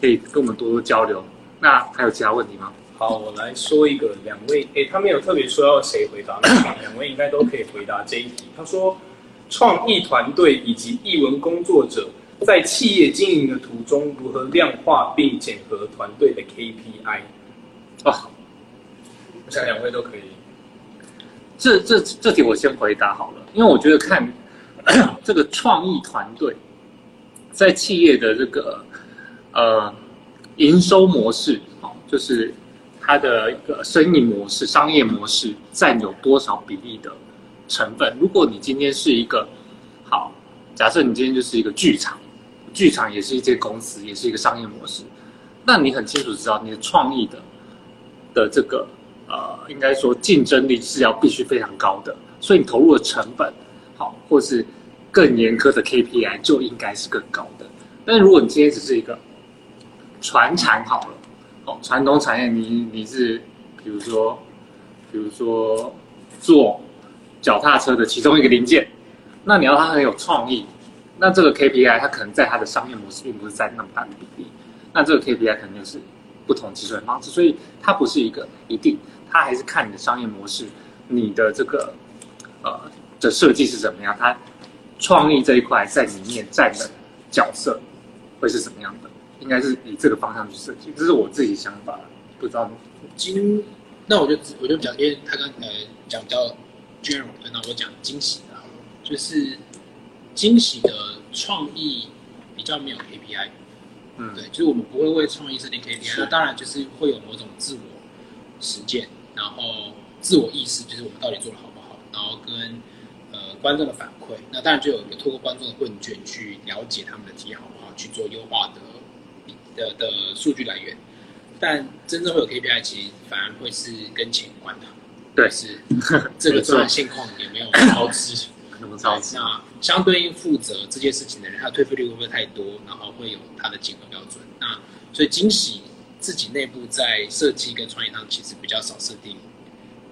[0.01, 1.25] 可以跟我们多多交流。
[1.61, 2.73] 那还有其他问题吗？
[2.99, 6.39] 好，我来说一个，两位，诶，他没有特别说要谁回答，
[6.81, 8.47] 两位应该都可以回答这一题。
[8.57, 8.99] 他说，
[9.49, 12.11] 创意团队以及艺文工作者
[12.47, 17.21] 在企业经营的途中，如何量化并检核团队的 KPI？
[18.05, 18.31] 哦，
[19.47, 20.21] 我想两位都可以。
[21.59, 24.33] 这这这题我先回答好了，因为我觉得看
[25.23, 26.57] 这个创意团队
[27.53, 28.83] 在企业的这个
[29.53, 29.95] 呃
[30.57, 32.55] 营收模式，哦，就是
[32.99, 37.13] 它的一个生意模式、商业模式占有多少比例的
[37.69, 38.17] 成分。
[38.19, 39.47] 如果你今天是一个
[40.09, 40.33] 好，
[40.75, 42.19] 假设你今天就是一个剧场，
[42.73, 45.03] 剧场也是一间公司，也是一个商业模式，
[45.65, 47.39] 那你很清楚知道你的创意的
[48.35, 48.87] 的这个
[49.29, 53.53] 呃，应该说竞争力是要必须非常高的，所以你投入的成本
[53.97, 54.65] 好，或是
[55.11, 57.67] 更严苛的 KPI 就应该是更高的。
[58.05, 59.19] 但如果你今天只是一个
[60.21, 61.15] 传产好了，
[61.67, 63.43] 哦，传统产业你你是
[63.83, 64.39] 比如说
[65.13, 65.95] 比如说
[66.41, 66.81] 做
[67.41, 68.89] 脚踏车的其中一个零件，
[69.45, 70.67] 那你要它很有创意，
[71.21, 74.49] 那这个 KPI 它可能在它的商业模式并不是占那么大的比例，
[74.95, 76.01] 那这个 KPI 肯定是
[76.47, 78.99] 不同计算方式，所以它不是一个一定，
[79.31, 80.65] 它还是看你的商业模式，
[81.09, 81.93] 你的这个
[82.63, 82.91] 呃
[83.21, 84.35] 的设计是怎么样，它
[84.99, 86.91] 创意这一块在里面占的
[87.31, 87.79] 角色
[88.41, 89.11] 会是什么样的，
[89.41, 92.01] 应该是以这个方向去设计，这是我自己想法，
[92.39, 92.71] 不知道
[93.15, 93.63] 惊，
[94.07, 95.69] 那我就我就讲，因为他刚呃
[96.09, 96.39] 讲比较
[97.03, 98.57] general，那我讲惊喜的，
[99.05, 99.59] 就是
[100.35, 102.09] 惊喜的创意
[102.57, 103.49] 比较没有 KPI，
[104.17, 104.35] 嗯。
[104.35, 107.81] 对，就是我们不会为创意设定 KPI，那当然就是会有某种自我
[108.61, 112.81] 实践，然后自我意识，就是我们到底做的好不好，然后跟
[113.33, 118.81] 呃观众的反馈，那当然就有有透过观众的问卷去了解他们的体验好不好，去做优化的
[119.77, 120.97] 的的数据来源。
[121.59, 124.87] 但真正会有 KPI，其实反而会是跟钱有关的，
[125.37, 125.51] 对。
[125.51, 125.79] 是
[126.39, 128.47] 这个专业现况也没有超支。
[128.81, 129.37] 那么着急。
[129.37, 132.65] 那相对应负责这件事情的人，他的退费率会不会太多？
[132.87, 134.43] 然后会有他的检核标准。
[134.59, 134.79] 那
[135.13, 135.83] 所以惊喜
[136.19, 139.37] 自己内部在设计跟创意上，其实比较少设定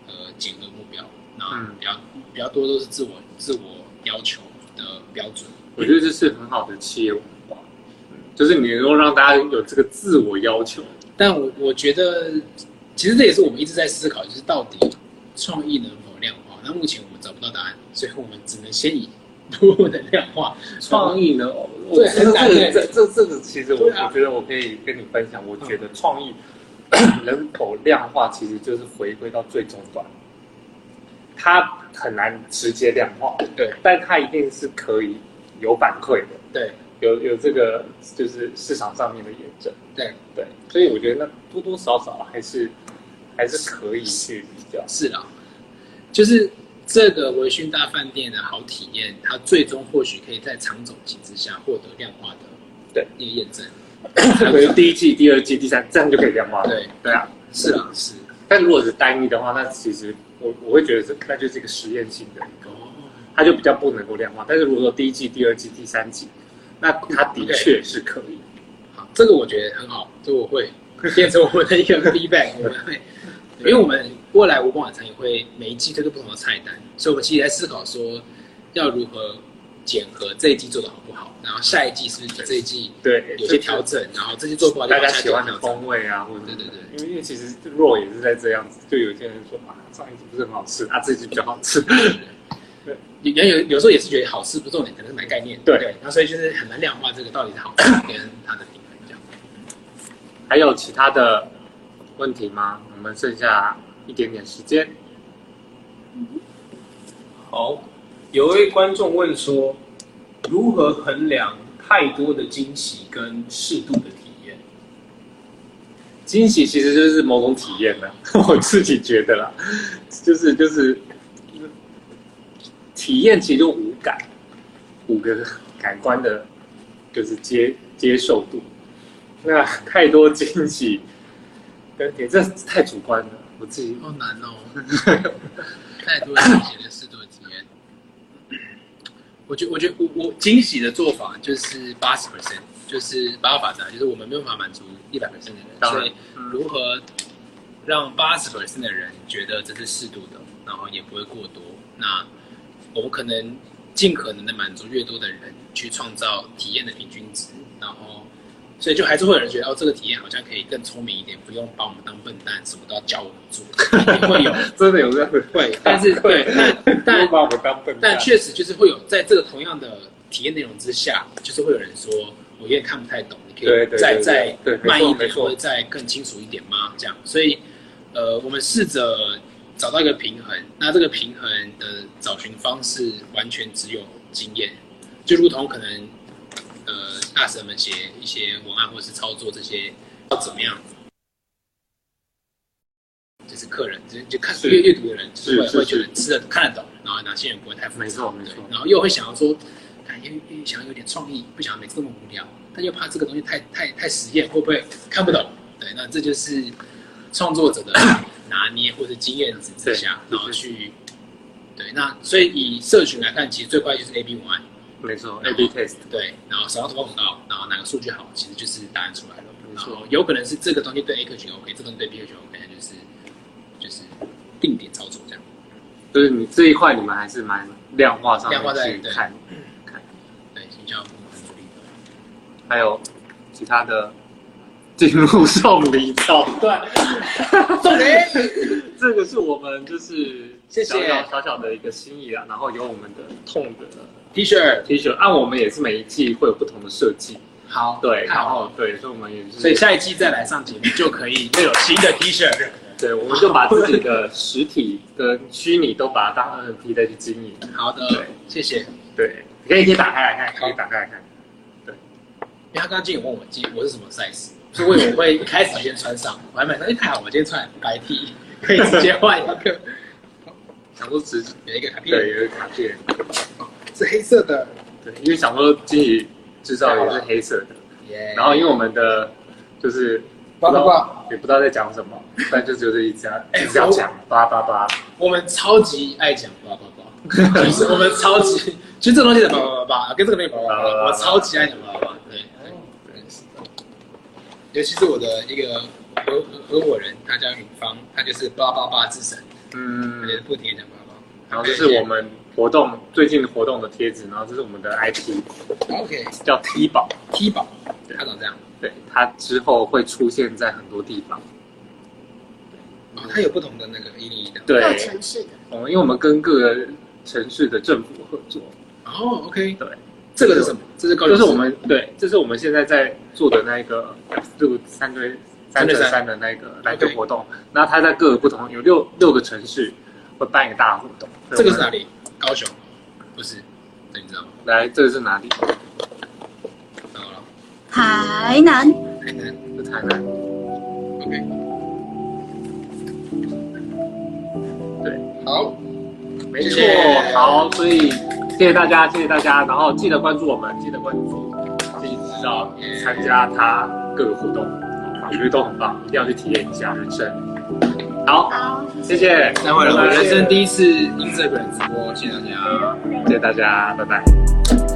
[0.07, 1.05] 呃检核目标。
[1.39, 2.01] 那嗯比较、
[2.35, 4.43] 比较多都是自我自我要求
[4.77, 5.49] 的标准。
[5.77, 7.57] 我觉得这是很好的企业文化，
[8.11, 10.83] 嗯就是你能够让大家有这个自我要求。
[11.17, 12.33] 但我我觉得，
[12.97, 14.79] 其实这也是我们一直在思考，就是到底
[15.37, 16.08] 创意能否量化？
[16.69, 19.09] 那目前我们找不到答案，所以我们只能先以
[19.59, 21.51] 不能量化 创意呢？
[21.51, 26.35] 我对这这这这这个其实我啊我觉得我可以跟你分享，我觉得创意
[27.25, 30.05] 人口量化，其实就是回归到最终端，
[31.35, 35.17] 它很难直接量化，对但它一定是可以
[35.61, 42.71] 有反馈的，对有有这个就是市场上面的验证，对对，所以我觉得那多多少少还是
[43.35, 44.85] 还是可以去比较。
[44.87, 45.25] 是啦，
[46.13, 46.51] 就是
[46.87, 52.39] 这个微醺大饭店的好体验，它最终或许可以在长总期之下获得量化的
[52.95, 53.67] 对那个验证。
[54.39, 56.69] 可能第一季、第二季、第三，这样就可以量化了。
[56.71, 58.15] 对对啊，是啊，是
[58.47, 62.89] 但如果是单一的话，那其实我我会觉得这那就是一个实验性的一个，哦，
[63.35, 64.47] 它就比较不能够量化。
[64.49, 66.29] 但是如果说第一季、第二季、第三季，
[66.81, 68.39] 那它的确是可以。
[68.95, 70.71] 好，这个我觉得很好，这我会
[71.15, 73.01] 变成我们的一个 feedback，我们会。
[73.61, 78.23] 因为我们未来无光晚餐也会每一季推出不同的菜单，所以我们其实在思考说
[78.73, 79.37] 要如何
[79.85, 91.85] 检核这一季做的好不好，然后下一季是不是这一季对，有些调整，然后这些做不好大家喜欢的风味啊，或者对对对因为因为其实肉也是在这样子，就有些人说啊，上一季不是很好吃，啊，这一季比较好吃。
[93.23, 99.21] 有有有时候也是觉得好吃不重点，可能是买概念，对对，那所以就是很难量化这个到底是好吃跟它的品牌这样。
[100.49, 101.51] 还有其他的
[102.19, 102.81] 问题吗？
[102.95, 104.89] 我们剩下一点点时间。
[107.51, 107.83] 好，
[108.33, 109.77] 有位观众问说，
[110.51, 111.57] 如何衡量
[111.87, 114.59] 太多的惊喜跟适度的体验？
[116.27, 118.09] 惊喜其实就是某种体验呢，
[118.49, 119.53] 我自己觉得啦，
[120.25, 120.99] 就是就是
[122.95, 124.19] 体验其实就五感，
[125.07, 125.47] 五个
[125.81, 126.45] 感官的，
[127.13, 128.61] 就是接接受度。
[129.45, 131.01] 那太多惊喜
[131.99, 134.55] 跟点，这太主观了，我自己好难哦，
[136.07, 137.67] 太多惊喜跟适度的体验。
[139.49, 146.13] 我觉我觉得我我惊喜的做法就是八十 percent，就是八个法则，就是我们没有办法满足一百 percent 的人，所以
[146.53, 147.03] 如何
[147.85, 151.61] 让八十 percent 的人觉得这是适度的，然后也不会过多。
[151.97, 152.25] 那
[152.95, 153.57] 我们可能
[153.93, 157.49] 尽可能的满足越多的人，去创造体验的平均值，
[157.81, 158.25] 然后。
[158.81, 163.65] 所以就还是会有人觉得哦，这个体验好像可以更聪明一点，不用把我们当笨蛋，什么都要教我们做，
[164.15, 164.55] 也 会有。
[164.77, 166.47] 真的有这样的会，但是 对，
[166.85, 168.13] 但但不把我们当笨蛋。
[168.13, 169.99] 但确实就是会有在这个同样的
[170.31, 172.13] 体验内容之下，就是会有人说
[172.59, 176.93] 我有点看不太懂，你可以再再慢一点或者再更清楚一点吗？
[176.97, 177.59] 这样，所以
[178.15, 179.39] 呃，我们试着
[179.77, 180.57] 找到一个平衡。
[180.79, 181.51] 那这个平衡
[181.81, 184.01] 的找寻方式完全只有
[184.31, 184.71] 经验，
[185.25, 186.09] 就如同可能
[186.89, 189.93] 呃大神们写一些文案或者是操作这些
[190.31, 190.77] 要怎么样。
[193.47, 199.57] 就是客人，就就看阅阅读的人，就是会会觉得吃的看得懂，然后哪些人不会太复杂，没错没错对然后又会想要说，
[200.07, 205.51] 感觉又想要有点创意，不想要每次都那么无聊，但又怕这个东西太太太实验，会不会看不懂？
[205.81, 206.63] 对，那这就是
[207.33, 207.93] 创作者的
[208.51, 210.93] 拿捏或者经验值之下，然后去
[211.75, 214.63] 对，那所以以社群来看，其实最快就是 A B 文案，
[215.01, 219.45] 没错，A/B test，对，然后什么投放广告，然后哪个数据好，其实就是答案出来了。
[219.63, 222.95] 然没错后有可能是这个东西对 A 客群 OK，这个东西对 B 客群 OK，那就是
[223.79, 224.03] 就是
[224.61, 225.43] 定点操作这样。
[226.13, 229.33] 就是你这一块你们还是蛮量化上面量化在对去看
[229.87, 230.03] 看，
[230.55, 231.83] 对，营销部很努力的。
[232.69, 233.01] 还有
[233.53, 234.13] 其他的
[234.97, 236.83] 进入送礼桥段，
[237.83, 238.03] 送礼，
[238.99, 243.87] 这个是我们就是谢谢小小小小的一个心意啊，然后有我们的痛的
[244.35, 252.49] T 恤 T 恤，按我们也是每一季会有不同的设计，好，对，然后对，所以我们也是，所以下一季再来上节目就可以又有新的 T 恤。
[252.99, 258.85] 对，我们就把自己的实体跟虚拟都把它当 NFT 再去经营，好的对，谢谢。
[259.17, 261.23] 对，可以可以打开来看，可以打开来看，
[261.87, 261.95] 对。
[262.73, 269.81] 因为他刚刚今天有问我今我是什么 size，所以我会一开始先穿上，我还买到，哎，太好，我今天穿白 T，可以直接换一个，
[270.99, 272.97] 想说只有一个卡片，对有一个卡片，
[273.99, 274.67] 是黑色的，
[275.03, 276.29] 对，因为想说经理
[276.63, 277.75] 制造也是黑色的，
[278.09, 279.31] 耶然后因为我们的
[279.83, 280.23] 就是
[280.61, 282.23] 八八八，也不知道在讲什么，
[282.53, 284.87] 但就就是一直要哎一直要讲八八八，
[285.19, 292.39] 我们超级爱讲八八八，就是我们超级，其实这个东西的叭叭叭叭，跟这个东西叭叭叭叭，我超级爱讲八八八，对，
[293.13, 293.23] 对
[294.75, 295.81] 尤其是我的一个
[296.27, 299.39] 合合合伙人，他叫允芳，他就是八八八之神，
[299.75, 300.29] 嗯。
[300.29, 301.15] 也是不停的讲八八。
[301.51, 305.41] 然后就是我们活动最近活动的贴纸，然后这是我们的 IP
[305.89, 307.65] OK 叫 T 宝，T 宝，
[308.19, 311.41] 他长这样，对，它之后会出现在很多地方，
[313.15, 314.61] 哦，他有不同的那个一零一的。
[314.67, 315.51] 对各，城市的。
[315.71, 316.89] 我们因为我们跟各个
[317.25, 318.61] 城市的政府合作，
[319.05, 319.89] 哦，OK，对，
[320.35, 320.81] 这个是什么？
[320.99, 324.17] 这是高雄市这是我们对，这是我们现在在做的那个
[324.59, 325.37] 六三对
[325.71, 327.47] 三对三的那个篮球活动。
[327.73, 329.95] 那它在各个不同有六六个城市
[330.39, 331.29] 会办一个大活动。
[331.53, 332.05] 这个是哪里？
[332.39, 332.69] 高雄？
[333.35, 333.57] 不是，
[334.13, 334.49] 这你知道吗？
[334.65, 335.49] 来，这个是哪里？
[337.13, 337.41] 到了，
[337.91, 338.87] 台南，
[339.21, 339.55] 海南。
[339.77, 340.23] 是台南。
[341.21, 341.45] OK，
[345.05, 345.73] 对，好，
[346.51, 346.81] 没错。
[347.35, 351.55] 好，所以谢谢大家，谢谢大家，然后记得关注我们，记得关注
[352.01, 352.73] 自己知道
[353.05, 357.31] 参加他各个活动，我觉得都很棒，一定要去体验一下人生。
[358.29, 358.51] 好，
[359.03, 362.95] 谢谢，三位了，我人生第一次 Instagram 直播，谢谢大家。
[363.27, 364.88] 谢谢大家，拜拜。